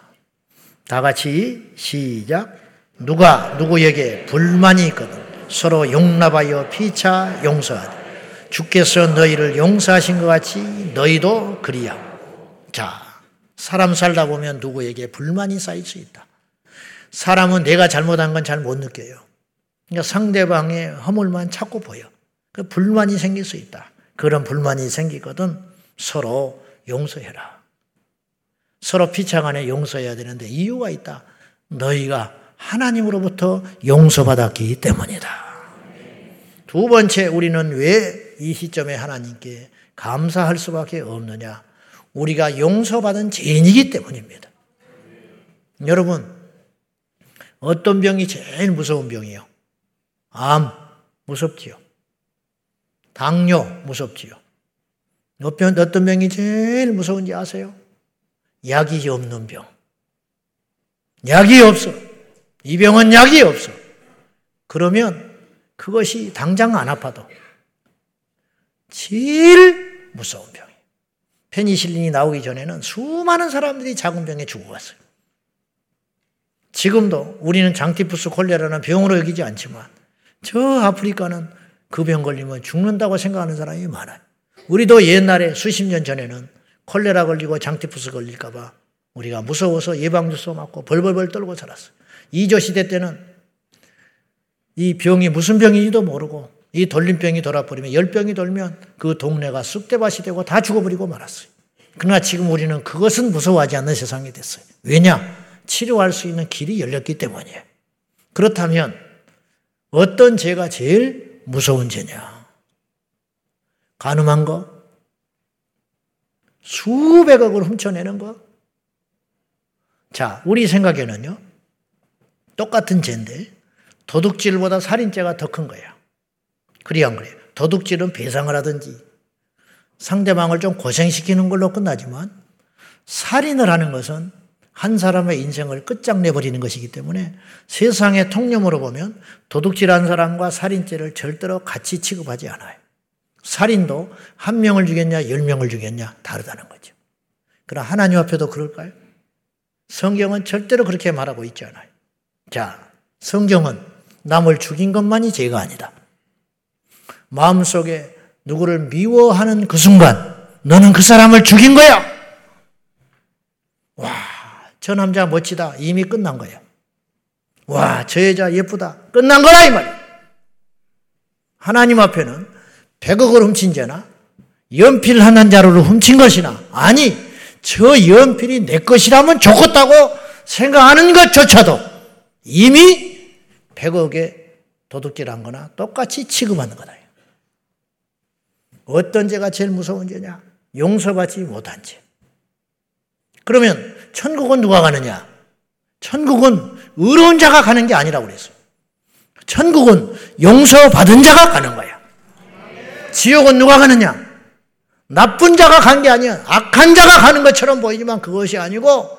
[0.87, 2.55] 다 같이 시작.
[2.99, 10.61] 누가 누구에게 불만이 있거든 서로 용납하여 피차 용서하되 주께서 너희를 용서하신 것 같이
[10.95, 12.67] 너희도 그리하고.
[12.73, 13.01] 자,
[13.57, 16.27] 사람 살다 보면 누구에게 불만이 쌓일 수 있다.
[17.11, 19.17] 사람은 내가 잘못한 건 잘 못 느껴요.
[19.89, 22.05] 그러니까 상대방의 허물만 찾고 보여.
[22.53, 23.91] 그 불만이 생길 수 있다.
[24.17, 25.59] 그런 불만이 생기거든
[25.97, 27.58] 서로 용서해라.
[28.81, 31.25] 서로 피차간에 용서해야 되는데 이유가 있다.
[31.69, 35.29] 너희가 하나님으로부터 용서받았기 때문이다.
[36.67, 41.63] 두 번째, 우리는 왜 이 시점에 하나님께 감사할 수밖에 없느냐?
[42.13, 44.49] 우리가 용서받은 죄인이기 때문입니다.
[45.87, 46.27] 여러분,
[47.61, 49.45] 어떤 병이 제일 무서운 병이요?
[50.31, 50.71] 암,
[51.27, 51.77] 무섭지요.
[53.13, 54.33] 당뇨, 무섭지요.
[55.43, 57.75] 어떤 병이 제일 무서운지 아세요?
[58.69, 59.67] 약이 없는 병.
[61.27, 61.93] 약이 없어.
[62.65, 63.73] 이 병은 약이 없어.
[64.67, 65.37] 그러면
[65.77, 67.27] 그것이 당장 안 아파도
[68.91, 70.79] 제일 무서운 병이에요.
[71.51, 74.99] 페니실린이 나오기 전에는 수많은 사람들이 작은 병에 죽어갔어요.
[76.73, 79.89] 지금도 우리는 장티푸스 콜레라는 병으로 여기지 않지만
[80.43, 81.49] 저 아프리카는
[81.91, 84.21] 그 병 걸리면 죽는다고 생각하는 사람이 많아요.
[84.69, 86.49] 우리도 옛날에 수십 년 전에는
[86.89, 88.73] 콜레라 걸리고 장티푸스 걸릴까봐
[89.13, 91.93] 우리가 무서워서 예방주소 맞고 벌벌벌 떨고 살았어요.
[92.31, 93.19] 이조 시대 때는
[94.75, 100.61] 이 병이 무슨 병인지도 모르고 이 돌림병이 돌아버리면 열병이 돌면 그 동네가 쑥대밭이 되고 다
[100.61, 101.49] 죽어버리고 말았어요.
[101.99, 104.65] 그러나 지금 우리는 그것은 무서워하지 않는 세상이 됐어요.
[104.83, 105.21] 왜냐?
[105.67, 107.61] 치료할 수 있는 길이 열렸기 때문이에요.
[108.33, 108.95] 그렇다면
[109.91, 112.47] 어떤 죄가 제일 무서운 죄냐?
[113.99, 114.78] 가늠한 거?
[116.69, 118.37] 수백억을 훔쳐내는 거?
[120.13, 121.39] 자, 우리 생각에는요,
[122.57, 123.51] 똑같은 죄인데,
[124.07, 125.91] 도둑질보다 살인죄가 더 큰 거예요.
[126.85, 127.35] 그래요, 안 그래요?
[127.55, 128.99] 도둑질은 배상을 하든지,
[129.97, 132.31] 상대방을 좀 고생시키는 걸로 끝나지만,
[133.07, 134.31] 살인을 하는 것은
[134.73, 137.35] 한 사람의 인생을 끝장내버리는 것이기 때문에
[137.67, 142.77] 세상의 통념으로 보면 도둑질한 사람과 살인죄를 절대로 같이 취급하지 않아요.
[143.43, 146.95] 살인도 한 명을 죽였냐, 열 명을 죽였냐, 다르다는 거죠.
[147.67, 148.93] 그러나 하나님 앞에도 그럴까요?
[149.89, 151.89] 성경은 절대로 그렇게 말하고 있지 않아요.
[152.51, 153.81] 자, 성경은
[154.23, 155.93] 남을 죽인 것만이 죄가 아니다.
[157.29, 162.05] 마음속에 누구를 미워하는 그 순간, 너는 그 사람을 죽인 거야!
[163.97, 164.13] 와,
[164.81, 165.75] 저 남자 멋지다.
[165.79, 166.61] 이미 끝난 거야.
[167.67, 168.97] 와, 저 여자 예쁘다.
[169.13, 169.99] 끝난 거라, 이 말이야.
[171.59, 172.58] 하나님 앞에는
[173.01, 174.07] 100억을 훔친 죄나
[174.77, 177.17] 연필 한 자루를 훔친 것이나 아니
[177.63, 179.93] 저 연필이 내 것이라면 좋겠다고
[180.45, 181.79] 생각하는 것조차도
[182.45, 183.31] 이미
[183.75, 184.35] 100억에
[184.89, 186.99] 도둑질한 거나 똑같이 취급하는 거다.
[188.89, 190.41] 어떤 죄가 제일 무서운 죄냐?
[190.75, 192.01] 용서받지 못한 죄.
[193.45, 195.27] 그러면 천국은 누가 가느냐?
[196.01, 198.55] 천국은 의로운 자가 가는 게 아니라고 그랬어요.
[199.47, 201.88] 천국은 용서받은 자가 가는 거야.
[203.23, 204.15] 지옥은 누가 가느냐?
[205.09, 206.43] 나쁜 자가 간 게 아니야.
[206.47, 209.19] 악한 자가 가는 것처럼 보이지만 그것이 아니고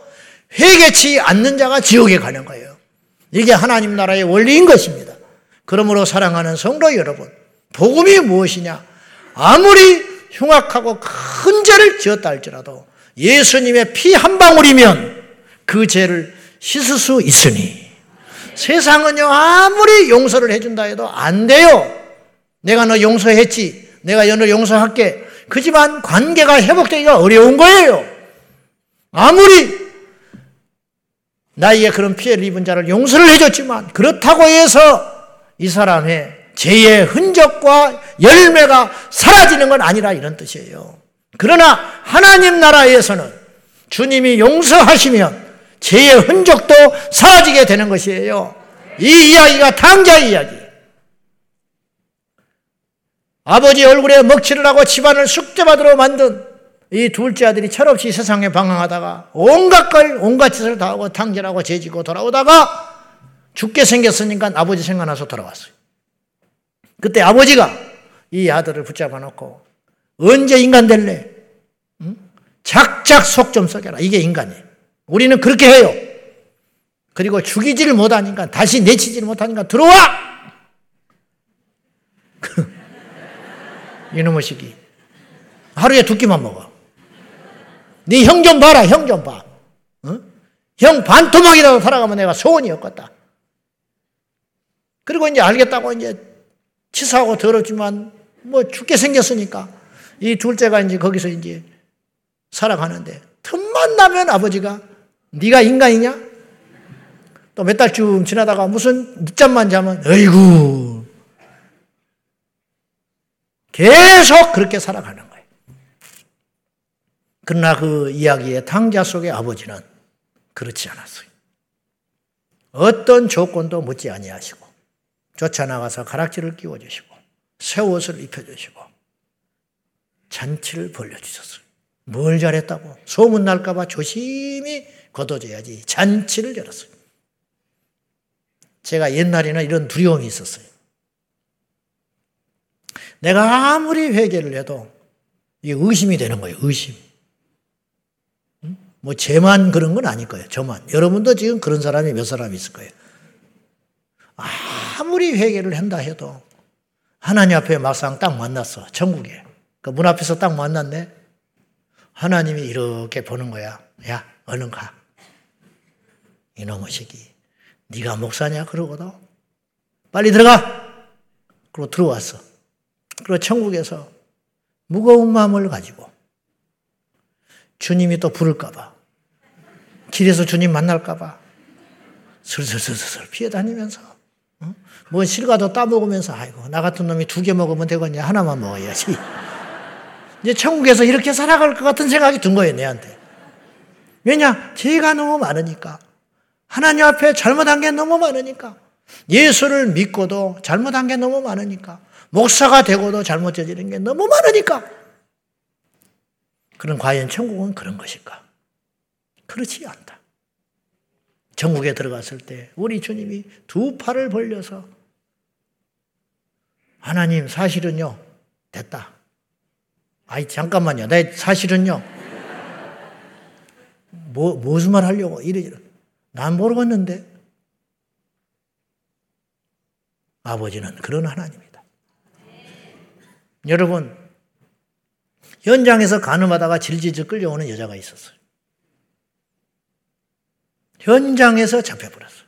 [0.57, 2.77] 회개치 않는 자가 지옥에 가는 거예요.
[3.31, 5.13] 이게 하나님 나라의 원리인 것입니다.
[5.65, 7.29] 그러므로 사랑하는 성도 여러분,
[7.73, 8.83] 복음이 무엇이냐?
[9.35, 15.23] 아무리 흉악하고 큰 죄를 지었다 할지라도 예수님의 피 한 방울이면
[15.65, 17.89] 그 죄를 씻을 수 있으니
[18.55, 21.95] 세상은요 아무리 용서를 해준다 해도 안 돼요.
[22.61, 23.88] 내가 너 용서했지.
[24.01, 25.27] 내가 너를 용서할게.
[25.49, 28.05] 그지만 관계가 회복되기가 어려운 거예요.
[29.11, 29.89] 아무리
[31.55, 35.19] 나에게 그런 피해를 입은 자를 용서를 해줬지만 그렇다고 해서
[35.57, 40.97] 이 사람의 죄의 흔적과 열매가 사라지는 건 아니라 이런 뜻이에요.
[41.37, 43.33] 그러나 하나님 나라에서는
[43.89, 46.73] 주님이 용서하시면 죄의 흔적도
[47.11, 48.55] 사라지게 되는 것이에요.
[48.99, 50.58] 이 이야기가 탕자 이야기.
[53.49, 56.45] 아버지 얼굴에 먹칠을 하고 집안을 숙제받으러 만든
[56.91, 63.09] 이 둘째 아들이 철없이 세상에 방황하다가 온갖 걸 온갖 짓을 다 하고 탕진하고 죄지고 돌아오다가
[63.55, 65.73] 죽게 생겼으니까 아버지 생각나서 돌아왔어요.
[67.01, 67.75] 그때 아버지가
[68.29, 69.65] 이 아들을 붙잡아 놓고
[70.19, 71.27] 언제 인간 될래?
[72.01, 72.15] 응?
[72.61, 73.97] 작작 속 좀 썩여라.
[73.99, 74.61] 이게 인간이에요.
[75.07, 75.91] 우리는 그렇게 해요.
[77.15, 79.89] 그리고 죽이지를 못하니까 다시 내치지를 못하니까 들어와!
[84.13, 84.73] 이놈의 시기.
[85.75, 86.69] 하루에 두 끼만 먹어.
[88.05, 89.43] 네 형 좀 봐라, 형 좀 봐.
[90.03, 90.19] 어?
[90.77, 93.11] 형 반토막이라도 살아가면 내가 소원이 없겠다.
[95.03, 96.19] 그리고 이제 알겠다고 이제
[96.91, 99.69] 치사하고 더럽지만 뭐 죽게 생겼으니까
[100.19, 101.63] 이 둘째가 이제 거기서 이제
[102.51, 104.79] 살아가는데 틈만 나면 아버지가
[105.31, 106.29] 네가 인간이냐?
[107.55, 110.88] 또 몇 달쯤 지나다가 무슨 늦잠만 자면 어이구
[113.79, 115.45] 계속 그렇게 살아가는 거예요.
[117.45, 119.79] 그러나 그 이야기의 당자 속의 아버지는
[120.53, 121.29] 그렇지 않았어요.
[122.73, 124.67] 어떤 조건도 묻지 아니하시고
[125.37, 127.15] 쫓아나가서 가락지를 끼워주시고
[127.59, 128.81] 새 옷을 입혀주시고
[130.29, 131.61] 잔치를 벌려주셨어요.
[132.03, 132.97] 뭘 잘했다고?
[133.05, 135.83] 소문 날까봐 조심히 걷어줘야지.
[135.85, 136.91] 잔치를 열었어요.
[138.83, 140.68] 제가 옛날에는 이런 두려움이 있었어요.
[143.19, 144.91] 내가 아무리 회개를 해도
[145.61, 146.57] 이게 의심이 되는 거예요.
[146.61, 146.95] 의심.
[149.01, 150.47] 뭐 제만 그런 건 아닐 거예요.
[150.49, 150.87] 저만.
[150.93, 152.91] 여러분도 지금 그런 사람이 몇 사람 있을 거예요.
[154.99, 156.41] 아무리 회개를 한다 해도
[157.19, 158.87] 하나님 앞에 막상 딱 만났어.
[158.91, 159.43] 천국에.
[159.81, 161.09] 그 문 앞에서 딱 만났네.
[162.13, 163.79] 하나님이 이렇게 보는 거야.
[164.09, 164.93] 야, 얼른 가.
[166.55, 167.17] 이놈의 새끼.
[167.87, 168.65] 네가 목사냐?
[168.65, 169.11] 그러거든.
[170.11, 170.85] 빨리 들어가.
[171.71, 172.39] 그리고 들어왔어.
[173.23, 174.09] 그리고 천국에서
[174.87, 176.09] 무거운 마음을 가지고
[177.79, 178.93] 주님이 또 부를까봐
[180.11, 181.37] 길에서 주님 만날까봐
[182.43, 184.01] 슬슬슬슬 피해 다니면서
[184.61, 184.73] 어?
[185.09, 189.15] 뭐 실과도 따먹으면서 아이고 나 같은 놈이 두 개 먹으면 되겠냐 하나만 먹어야지
[190.43, 193.17] 이제 천국에서 이렇게 살아갈 것 같은 생각이 든 거예요 내한테
[194.23, 195.99] 왜냐 죄가 너무 많으니까
[196.69, 198.75] 하나님 앞에 잘못한 게 너무 많으니까.
[199.27, 201.99] 예수를 믿고도 잘못한 게 너무 많으니까.
[202.29, 204.89] 목사가 되고도 잘못 저지른 게 너무 많으니까.
[206.77, 208.47] 그럼 과연 천국은 그런 것일까?
[209.45, 210.19] 그렇지 않다.
[211.55, 214.87] 전국에 들어갔을 때 우리 주님이 두 팔을 벌려서
[216.99, 218.17] 하나님 사실은요
[218.71, 219.11] 됐다.
[220.27, 221.07] 아이 잠깐만요.
[221.07, 222.01] 내 사실은요
[224.31, 225.77] 뭐 무슨 말 하려고 이래저래
[226.31, 227.25] 난 모르겠는데
[230.43, 231.78] 아버지는 그런 하나님이다.
[233.67, 234.17] 여러분
[235.61, 238.37] 현장에서 가늠하다가 질질질 끌려오는 여자가 있었어요.
[240.99, 242.47] 현장에서 잡혀버렸어요.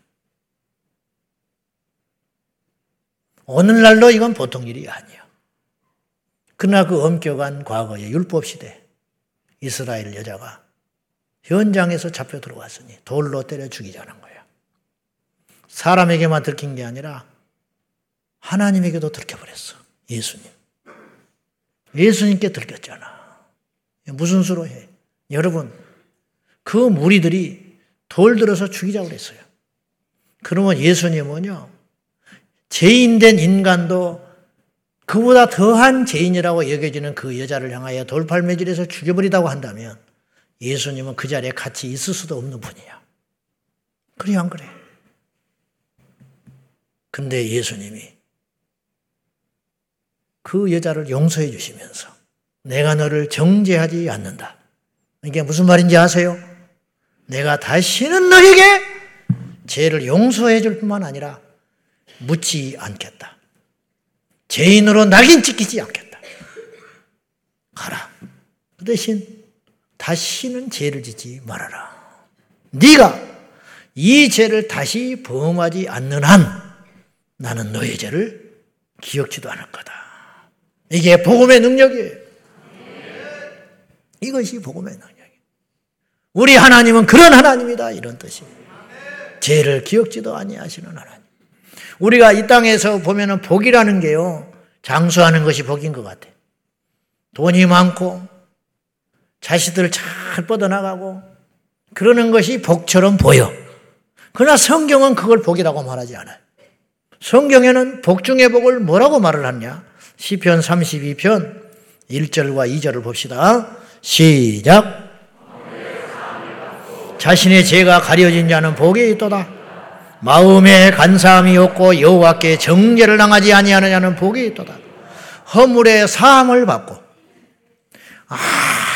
[3.45, 5.27] 오늘날로 이건 보통 일이 아니야.
[6.55, 8.85] 그러나 그 엄격한 과거의 율법 시대
[9.61, 10.63] 이스라엘 여자가
[11.43, 14.45] 현장에서 잡혀 들어왔으니 돌로 때려 죽이자는 거야.
[15.67, 17.25] 사람에게만 들킨 게 아니라
[18.39, 19.77] 하나님에게도 들켜버렸어.
[20.09, 20.50] 예수님.
[21.95, 23.21] 예수님께 들켰잖아.
[24.13, 24.87] 무슨 수로 해?
[25.29, 25.71] 여러분,
[26.63, 29.39] 그 무리들이 돌 들어서 죽이자고 그랬어요.
[30.43, 31.69] 그러면 예수님은요,
[32.69, 34.27] 죄인된 인간도
[35.05, 39.99] 그보다 더한 죄인이라고 여겨지는 그 여자를 향하여 돌팔매질해서 죽여버리다고 한다면
[40.61, 43.01] 예수님은 그 자리에 같이 있을 수도 없는 분이야.
[44.17, 44.65] 그래, 안 그래?
[47.09, 48.20] 근데 예수님이
[50.51, 52.09] 그 여자를 용서해 주시면서
[52.63, 54.57] 내가 너를 정죄하지 않는다.
[55.23, 56.37] 이게 무슨 말인지 아세요?
[57.25, 58.61] 내가 다시는 너에게
[59.65, 61.39] 죄를 용서해 줄 뿐만 아니라
[62.17, 63.37] 묻지 않겠다.
[64.49, 66.19] 죄인으로 낙인 찍히지 않겠다.
[67.73, 68.11] 가라.
[68.75, 69.45] 그 대신
[69.95, 72.27] 다시는 죄를 짓지 말아라.
[72.71, 73.17] 네가
[73.95, 76.61] 이 죄를 다시 범하지 않는 한
[77.37, 78.53] 나는 너의 죄를
[78.99, 80.00] 기억지도 않을 거다.
[80.91, 82.11] 이게 복음의 능력이에요.
[84.19, 85.11] 이것이 복음의 능력이에요.
[86.33, 88.51] 우리 하나님은 그런 하나님이다 이런 뜻이에요.
[89.39, 91.21] 죄를 기억지도 아니하시는 하나님.
[91.99, 94.51] 우리가 이 땅에서 보면은 복이라는 게요.
[94.81, 96.27] 장수하는 것이 복인 것 같아.
[97.33, 98.21] 돈이 많고
[99.39, 101.21] 자식들 잘 뻗어나가고
[101.93, 103.51] 그러는 것이 복처럼 보여.
[104.33, 106.37] 그러나 성경은 그걸 복이라고 말하지 않아요.
[107.19, 109.90] 성경에는 복 중의 복을 뭐라고 말을 하냐?
[110.21, 111.61] 시편 32편
[112.11, 113.75] 1절과 2절을 봅시다.
[114.01, 115.09] 시작.
[117.17, 119.47] 자신의 죄가 가려진 자는 복이 있도다.
[120.19, 124.77] 마음에 간사함이 없고 여호와께 정죄를 당하지 아니하느냐는 복이 있도다.
[125.55, 127.01] 허물의 사함을 받고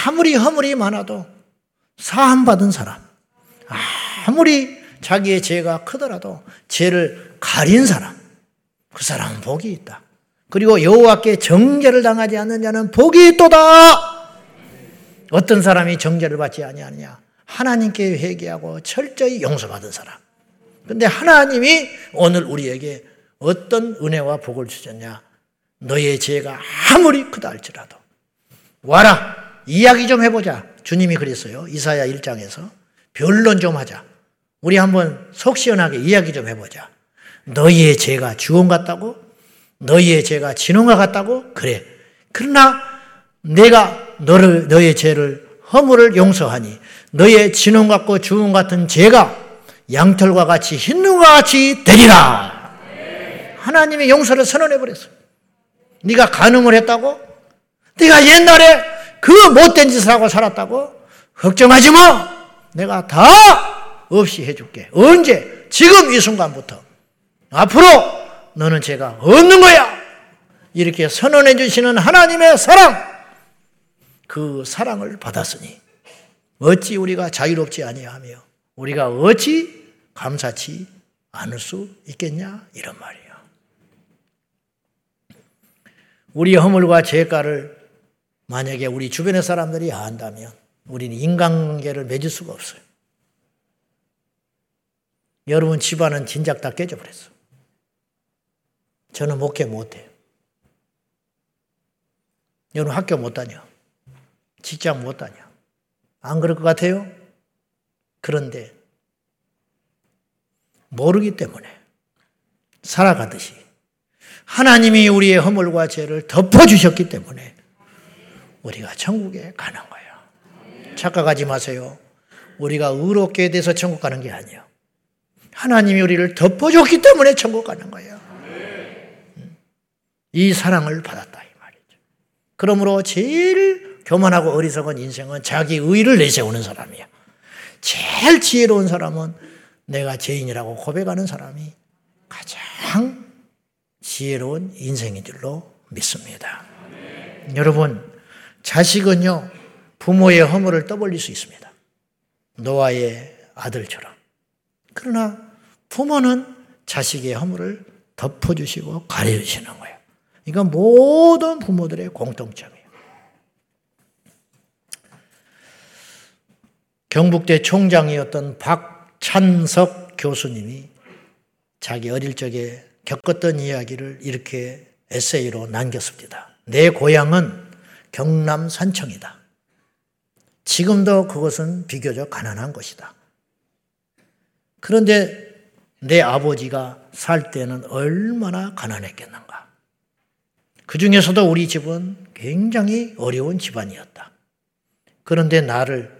[0.05, 1.25] 아무리 허물이 많아도
[1.97, 3.01] 사함 받은 사람,
[4.27, 8.15] 아무리 자기의 죄가 크더라도 죄를 가린 사람,
[8.93, 10.04] 그 사람은 복이 있다.
[10.55, 13.57] 그리고 여호와께 정죄를 당하지 않는 자는 복이 있도다.
[15.31, 17.19] 어떤 사람이 정죄를 받지 아니하느냐?
[17.43, 20.15] 하나님께 회개하고 철저히 용서받은 사람.
[20.87, 23.03] 근데 하나님이 오늘 우리에게
[23.37, 25.21] 어떤 은혜와 복을 주셨냐?
[25.79, 26.57] 너의 죄가
[26.93, 27.97] 아무리 크다 할지라도
[28.81, 30.63] 와라 이야기 좀 해보자.
[30.83, 31.67] 주님이 그랬어요.
[31.67, 32.69] 이사야 1장에서
[33.11, 34.05] 변론 좀 하자.
[34.61, 36.89] 우리 한번 속 시원하게 이야기 좀 해보자.
[37.43, 39.24] 너희의 죄가 주원 같다고?
[39.79, 41.53] 너희의 죄가 진홍과 같다고?
[41.53, 41.83] 그래.
[42.31, 42.81] 그러나
[43.41, 46.79] 내가 너를, 너의 죄를 허물을 용서하니
[47.11, 49.35] 너의 진홍 같고 주홍 같은 죄가
[49.91, 52.75] 양털과 같이 흰 눈과 같이 되리라.
[53.59, 55.07] 하나님의 용서를 선언해 버렸어.
[56.03, 57.19] 네가 간음을 했다고?
[57.97, 58.83] 네가 옛날에
[59.21, 60.93] 그 못된 짓을 하고 살았다고?
[61.35, 62.29] 걱정하지 마.
[62.73, 63.25] 내가 다
[64.09, 64.89] 없이 해줄게.
[64.91, 65.65] 언제?
[65.69, 66.79] 지금 이 순간부터.
[67.51, 68.24] 앞으로
[68.55, 69.95] 너는 죄가 없는 거야.
[70.73, 73.15] 이렇게 선언해 주시는 하나님의 사랑.
[74.27, 75.79] 그 사랑을 받았으니
[76.59, 78.43] 어찌 우리가 자유롭지 아니하며
[78.75, 80.87] 우리가 어찌 감사치
[81.31, 83.25] 않을 수 있겠냐 이런 말이에요.
[86.33, 87.75] 우리 허물과 죄가를
[88.47, 90.51] 만약에 우리 주변의 사람들이 안다면
[90.87, 92.81] 우리는 인간관계를 맺을 수가 없어요.
[95.47, 97.34] 여러분 집안은 진작 다 깨져버렸어.
[99.15, 100.03] 저는 목회 못해요.
[102.75, 103.61] 여러분 학교 못 다녀.
[104.61, 105.35] 직장 못 다녀.
[106.19, 107.09] 안 그럴 것 같아요?
[108.19, 108.75] 그런데
[110.89, 111.65] 모르기 때문에
[112.83, 113.53] 살아가듯이
[114.43, 117.55] 하나님이 우리의 허물과 죄를 덮어주셨기 때문에
[118.63, 120.95] 우리가 천국에 가는 거예요.
[120.97, 121.97] 착각하지 마세요.
[122.57, 124.61] 우리가 의롭게 돼서 천국 가는 게 아니에요.
[125.53, 128.34] 하나님이 우리를 덮어줬기 때문에 천국 가는 거예요.
[130.35, 131.97] 이 사랑을 받았다 이 말이죠.
[132.57, 137.07] 그러므로 제일 교만하고 어리석은 인생은 자기 의를 내세우는 사람이야.
[137.79, 139.33] 제일 지혜로운 사람은
[139.85, 141.71] 내가 죄인이라고 고백하는 사람이
[142.27, 143.25] 가장
[144.01, 146.65] 지혜로운 인생인 줄로 믿습니다.
[147.55, 148.03] 여러분,
[148.61, 149.49] 자식은요,
[149.99, 151.71] 부모의 허물을 떠벌릴 수 있습니다.
[152.57, 154.11] 노아의 아들처럼.
[154.93, 155.37] 그러나
[155.87, 156.45] 부모는
[156.85, 157.85] 자식의 허물을
[158.17, 159.84] 덮어주시고 가려주시는 거예요.
[160.45, 162.85] 이건 모든 부모들의 공통점이에요.
[167.09, 170.89] 경북대 총장이었던 박찬석 교수님이
[171.79, 176.49] 자기 어릴 적에 겪었던 이야기를 이렇게 에세이로 남겼습니다.
[176.65, 177.71] 내 고향은
[178.11, 179.39] 경남 산청이다.
[180.65, 183.13] 지금도 그것은 비교적 가난한 곳이다.
[184.79, 185.53] 그런데
[185.99, 189.64] 내 아버지가 살 때는 얼마나 가난했겠는가.
[190.85, 194.31] 그 중에서도 우리 집은 굉장히 어려운 집안이었다.
[195.23, 196.11] 그런데 나를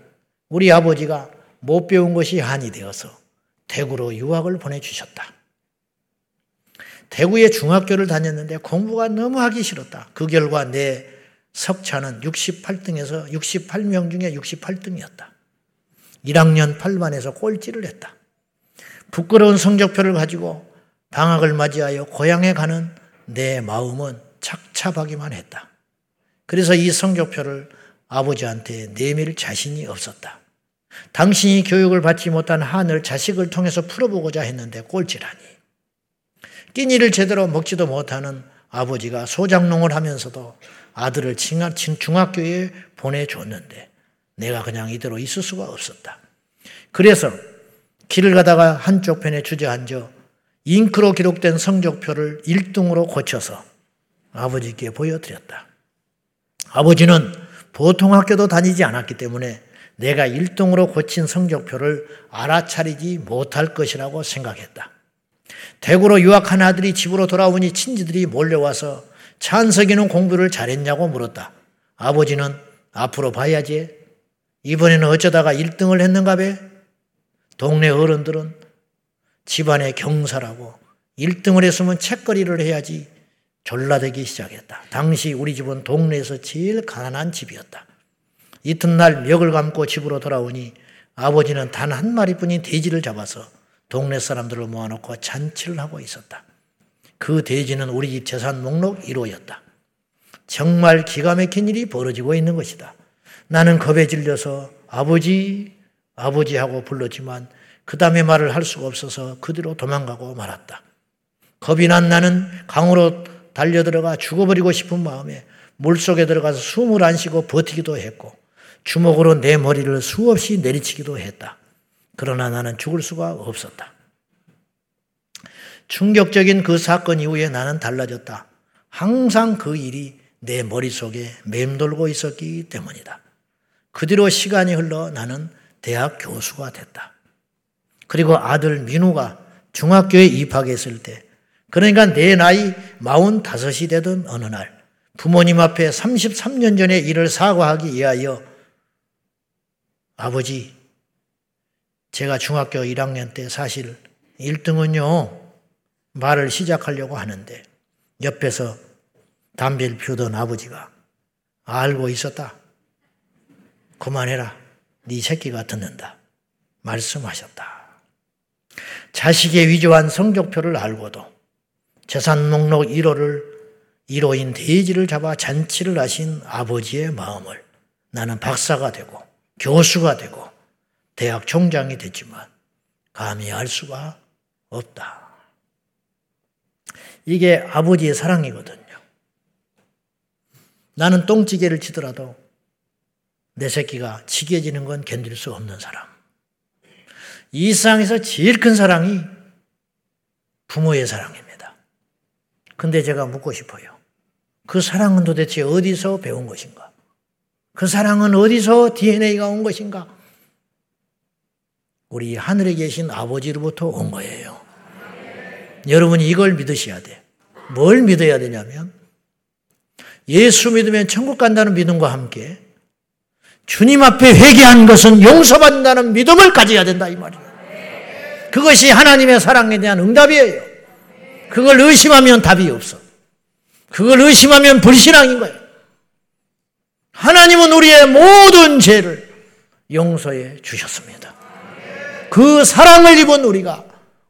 [0.49, 3.09] 우리 아버지가 못 배운 것이 한이 되어서
[3.67, 5.33] 대구로 유학을 보내주셨다.
[7.09, 10.09] 대구에 중학교를 다녔는데 공부가 너무 하기 싫었다.
[10.13, 11.05] 그 결과 내
[11.53, 15.27] 석차는 68등에서 68명 중에 68등이었다.
[16.25, 18.15] 1학년 8반에서 꼴찌를 했다.
[19.11, 20.69] 부끄러운 성적표를 가지고
[21.11, 22.89] 방학을 맞이하여 고향에 가는
[23.25, 25.69] 내 마음은 착잡하기만 했다.
[26.45, 27.69] 그래서 이 성적표를
[28.07, 30.39] 아버지한테 내밀 자신이 없었다.
[31.11, 35.39] 당신이 교육을 받지 못한 한을 자식을 통해서 풀어보고자 했는데 꼴찌라니.
[36.73, 40.57] 끼니를 제대로 먹지도 못하는 아버지가 소장농을 하면서도
[40.93, 43.89] 아들을 중학교에 보내줬는데
[44.37, 46.19] 내가 그냥 이대로 있을 수가 없었다.
[46.91, 47.31] 그래서
[48.09, 50.09] 길을 가다가 한쪽 편에 주저앉아
[50.65, 53.74] 잉크로 기록된 성적표를 1등으로 고쳐서
[54.35, 55.67] 아버지께 보여드렸다.
[56.69, 57.33] 아버지는
[57.71, 59.61] 보통 학교도 다니지 않았기 때문에
[59.95, 64.91] 내가 1등으로 고친 성적표를 알아차리지 못할 것이라고 생각했다.
[65.79, 69.05] 대구로 유학한 아들이 집으로 돌아오니 친지들이 몰려와서
[69.39, 71.51] 찬석이는 공부를 잘했냐고 물었다.
[71.95, 72.55] 아버지는
[72.91, 73.89] 앞으로 봐야지.
[74.63, 76.59] 이번에는 어쩌다가 1등을 했는가 배?
[77.57, 78.53] 동네 어른들은
[79.45, 80.73] 집안의 경사라고
[81.17, 83.14] 1등을 했으면 책거리를 해야지
[83.65, 84.83] 졸라대기 시작했다.
[84.89, 87.85] 당시 우리 집은 동네에서 제일 가난한 집이었다.
[88.63, 90.73] 이튿날 멱을 감고 집으로 돌아오니
[91.15, 93.45] 아버지는 단 한 마리뿐인 돼지를 잡아서
[93.89, 96.43] 동네 사람들을 모아놓고 잔치를 하고 있었다.
[97.17, 99.57] 그 돼지는 우리 집 재산 목록 1호였다.
[100.47, 102.93] 정말 기가 막힌 일이 벌어지고 있는 것이다.
[103.47, 105.75] 나는 겁에 질려서 아버지,
[106.15, 107.47] 아버지 하고 불렀지만
[107.83, 110.83] 그 다음에 말을 할 수가 없어서 그대로 도망가고 말았다.
[111.59, 113.23] 겁이 난 나는 강으로
[113.55, 115.45] 달려들어가 죽어버리고 싶은 마음에
[115.77, 118.35] 물속에 들어가서 숨을 안 쉬고 버티기도 했고
[118.83, 121.57] 주먹으로 내 머리를 수없이 내리치기도 했다.
[122.17, 123.93] 그러나 나는 죽을 수가 없었다.
[125.87, 128.45] 충격적인 그 사건 이후에 나는 달라졌다.
[128.89, 133.19] 항상 그 일이 내 머릿속에 맴돌고 있었기 때문이다.
[133.91, 135.49] 그 뒤로 시간이 흘러 나는
[135.81, 137.13] 대학 교수가 됐다.
[138.07, 139.39] 그리고 아들 민우가
[139.71, 141.24] 중학교에 입학했을 때,
[141.75, 144.81] 그러니까 내 나이 45이 되던 어느 날,
[145.17, 148.41] 부모님 앞에 33년 전에 일을 사과하기 위하여
[150.15, 150.73] 아버지,
[152.13, 153.97] 제가 중학교 1학년 때 사실
[154.39, 155.37] 1등은요,
[156.13, 157.61] 말을 시작하려고 하는데
[158.23, 158.77] 옆에서
[159.57, 160.89] 담배를 피우던 아버지가
[161.65, 162.55] 알고 있었다.
[163.99, 164.57] 그만해라.
[165.03, 166.15] 네 새끼가 듣는다.
[166.83, 167.65] 말씀하셨다.
[169.11, 171.34] 자식의 위조한 성적표를 알고도
[172.07, 173.43] 재산 목록 1호를
[174.09, 177.63] 1호인 돼지를 잡아 잔치를 하신 아버지의 마음을
[178.11, 179.21] 나는 박사가 되고
[179.59, 180.49] 교수가 되고
[181.15, 182.47] 대학 총장이 됐지만
[183.13, 184.19] 감히 알 수가
[184.69, 185.25] 없다.
[187.25, 188.85] 이게 아버지의 사랑이거든요.
[190.93, 192.35] 나는 똥찌개를 치더라도
[193.55, 196.07] 내 새끼가 치게 지는 건 견딜 수 없는 사람.
[197.51, 199.21] 이 세상에서 제일 큰 사랑이
[200.67, 201.44] 부모의 사랑입니다.
[202.75, 203.95] 근데 제가 묻고 싶어요.
[204.67, 206.91] 그 사랑은 도대체 어디서 배운 것인가?
[207.73, 210.07] 그 사랑은 어디서 DNA가 온 것인가?
[212.09, 214.59] 우리 하늘에 계신 아버지로부터 온 거예요.
[215.87, 217.21] 여러분이 이걸 믿으셔야 돼.
[217.73, 218.93] 뭘 믿어야 되냐면
[220.27, 222.59] 예수 믿으면 천국 간다는 믿음과 함께
[223.65, 227.45] 주님 앞에 회개한 것은 용서받는다는 믿음을 가져야 된다 이 말이에요.
[228.51, 230.64] 그것이 하나님의 사랑에 대한 응답이에요.
[231.49, 232.97] 그걸 의심하면 답이 없어.
[233.89, 235.55] 그걸 의심하면 불신앙인 거예요.
[237.11, 239.33] 하나님은 우리의 모든 죄를
[239.91, 241.33] 용서해 주셨습니다.
[242.29, 243.85] 그 사랑을 입은 우리가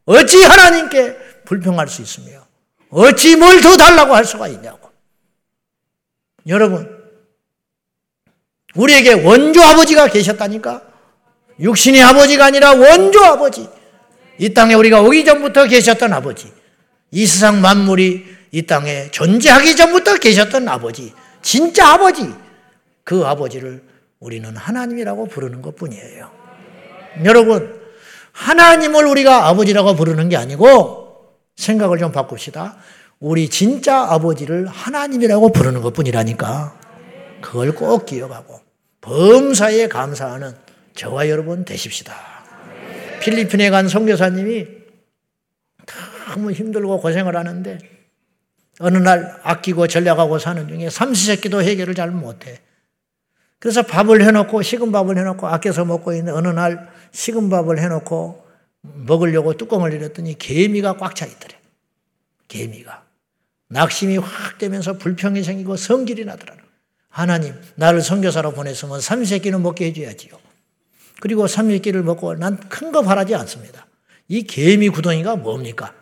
[0.05, 2.45] 어찌 하나님께 불평할 수 있으며
[2.89, 4.91] 어찌 뭘 더 달라고 할 수가 있냐고.
[6.47, 7.03] 여러분,
[8.75, 10.81] 우리에게 원조 아버지가 계셨다니까?
[11.59, 13.67] 육신의 아버지가 아니라 원조 아버지.
[14.37, 16.53] 이 땅에 우리가 오기 전부터 계셨던 아버지.
[17.15, 21.13] 이 세상 만물이 이 땅에 존재하기 전부터 계셨던 아버지.
[21.41, 22.29] 진짜 아버지.
[23.05, 23.83] 그 아버지를
[24.19, 26.29] 우리는 하나님이라고 부르는 것 뿐이에요.
[27.23, 27.79] 여러분,
[28.33, 32.75] 하나님을 우리가 아버지라고 부르는 게 아니고 생각을 좀 바꿉시다.
[33.21, 36.77] 우리 진짜 아버지를 하나님이라고 부르는 것 뿐이라니까.
[37.39, 38.59] 그걸 꼭 기억하고
[38.99, 40.53] 범사에 감사하는
[40.95, 42.13] 저와 여러분 되십시다.
[43.21, 44.84] 필리핀에 간 선교사님이
[46.35, 47.77] 너무 힘들고 고생을 하는데
[48.79, 52.59] 어느 날 아끼고 전략하고 사는 중에 삼시세끼도 해결을 잘 못해.
[53.59, 58.45] 그래서 밥을 해놓고 식은 밥을 해놓고 아껴서 먹고 있는데 어느 날 식은 밥을 해놓고
[58.81, 61.57] 먹으려고 뚜껑을 열었더니 개미가 꽉 차 있더래.
[62.49, 63.03] 개미가.
[63.69, 66.53] 낙심이 확 되면서 불평이 생기고 성질이 나더라.
[67.09, 70.37] 하나님, 나를 선교사로 보냈으면 삼시세끼는 먹게 해줘야지요.
[71.21, 73.87] 그리고 삼시세끼를 먹고 난 큰 거 바라지 않습니다.
[74.27, 75.93] 이 개미 구덩이가 뭡니까?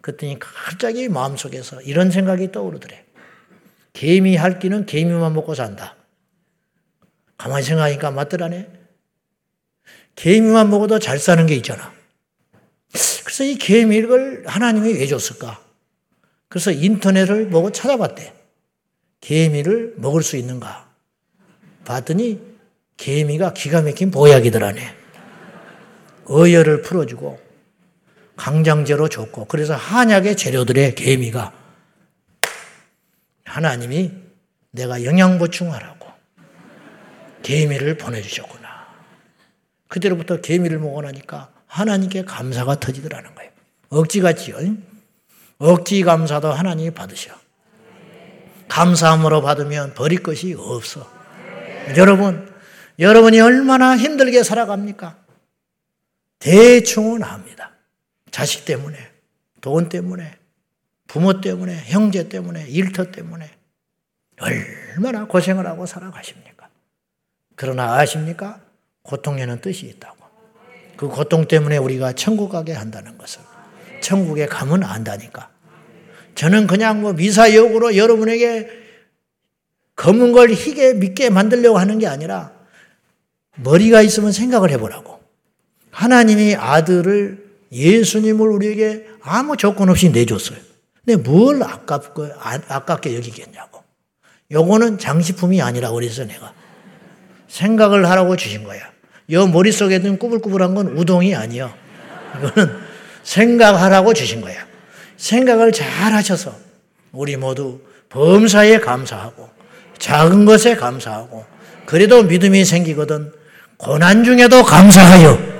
[0.00, 3.04] 그랬더니 갑자기 마음속에서 이런 생각이 떠오르더래.
[3.92, 5.96] 개미 할 끼는 개미만 먹고 산다.
[7.36, 8.68] 가만히 생각하니까 맞더라네.
[10.14, 11.92] 개미만 먹어도 잘 사는 게 있잖아.
[13.24, 15.62] 그래서 이 개미를 하나님이 왜 줬을까?
[16.48, 18.32] 그래서 인터넷을 보고 찾아봤대.
[19.20, 20.88] 개미를 먹을 수 있는가?
[21.84, 22.40] 봤더니
[22.96, 24.96] 개미가 기가 막힌 보약이더라네.
[26.24, 27.47] 어혈을 풀어주고
[28.38, 31.52] 강장제로 줬고 그래서 한약의 재료들의 개미가
[33.44, 34.12] 하나님이
[34.70, 36.08] 내가 영양 보충하라고
[37.42, 38.68] 개미를 보내주셨구나.
[39.88, 43.50] 그때로부터 개미를 먹어 나니까 하나님께 감사가 터지더라는 거예요.
[43.90, 44.56] 억지같이요.
[45.58, 47.32] 억지 감사도 하나님이 받으셔.
[48.68, 51.10] 감사함으로 받으면 버릴 것이 없어.
[51.96, 52.54] 여러분,
[52.98, 55.16] 여러분이 얼마나 힘들게 살아갑니까?
[56.38, 57.57] 대충은 합니다.
[58.30, 58.96] 자식 때문에,
[59.60, 60.36] 돈 때문에,
[61.06, 63.50] 부모 때문에, 형제 때문에, 일터 때문에
[64.40, 66.68] 얼마나 고생을 하고 살아가십니까?
[67.56, 68.60] 그러나 아십니까?
[69.02, 70.16] 고통에는 뜻이 있다고.
[70.96, 73.40] 그 고통 때문에 우리가 천국 가게 한다는 것을.
[74.00, 75.50] 천국에 가면 안다니까.
[76.34, 78.68] 저는 그냥 뭐 미사역으로 여러분에게
[79.96, 82.52] 검은 걸 희게 믿게 만들려고 하는 게 아니라
[83.56, 85.20] 머리가 있으면 생각을 해보라고.
[85.90, 90.58] 하나님이 아들을 예수님을 우리에게 아무 조건 없이 내줬어요.
[91.04, 93.82] 근데 뭘 아깝고, 아, 아깝게 여기겠냐고.
[94.50, 96.52] 요거는 장식품이 아니라 그래서 내가.
[97.48, 98.80] 생각을 하라고 주신 거야.
[99.30, 101.72] 여 머릿속에 든 꾸불꾸불한 건 우동이 아니요.
[102.38, 102.78] 이거는
[103.22, 104.66] 생각하라고 주신 거야.
[105.16, 106.54] 생각을 잘 하셔서
[107.12, 109.50] 우리 모두 범사에 감사하고
[109.98, 111.44] 작은 것에 감사하고
[111.84, 113.32] 그래도 믿음이 생기거든
[113.76, 115.57] 고난 중에도 감사하여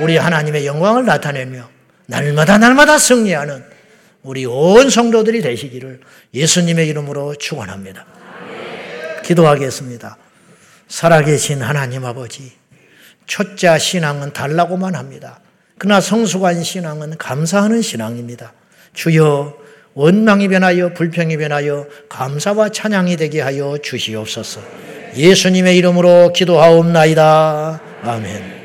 [0.00, 1.68] 우리 하나님의 영광을 나타내며
[2.06, 3.64] 날마다 날마다 승리하는
[4.22, 6.00] 우리 온 성도들이 되시기를
[6.34, 8.04] 예수님의 이름으로 축원합니다.
[9.24, 10.16] 기도하겠습니다.
[10.88, 12.52] 살아계신 하나님 아버지,
[13.26, 15.40] 초자 신앙은 달라고만 합니다.
[15.78, 18.52] 그러나 성숙한 신앙은 감사하는 신앙입니다.
[18.92, 19.56] 주여
[19.94, 24.60] 원망이 변하여 불평이 변하여 감사와 찬양이 되게 하여 주시옵소서.
[25.16, 27.80] 예수님의 이름으로 기도하옵나이다.
[28.02, 28.50] 아멘.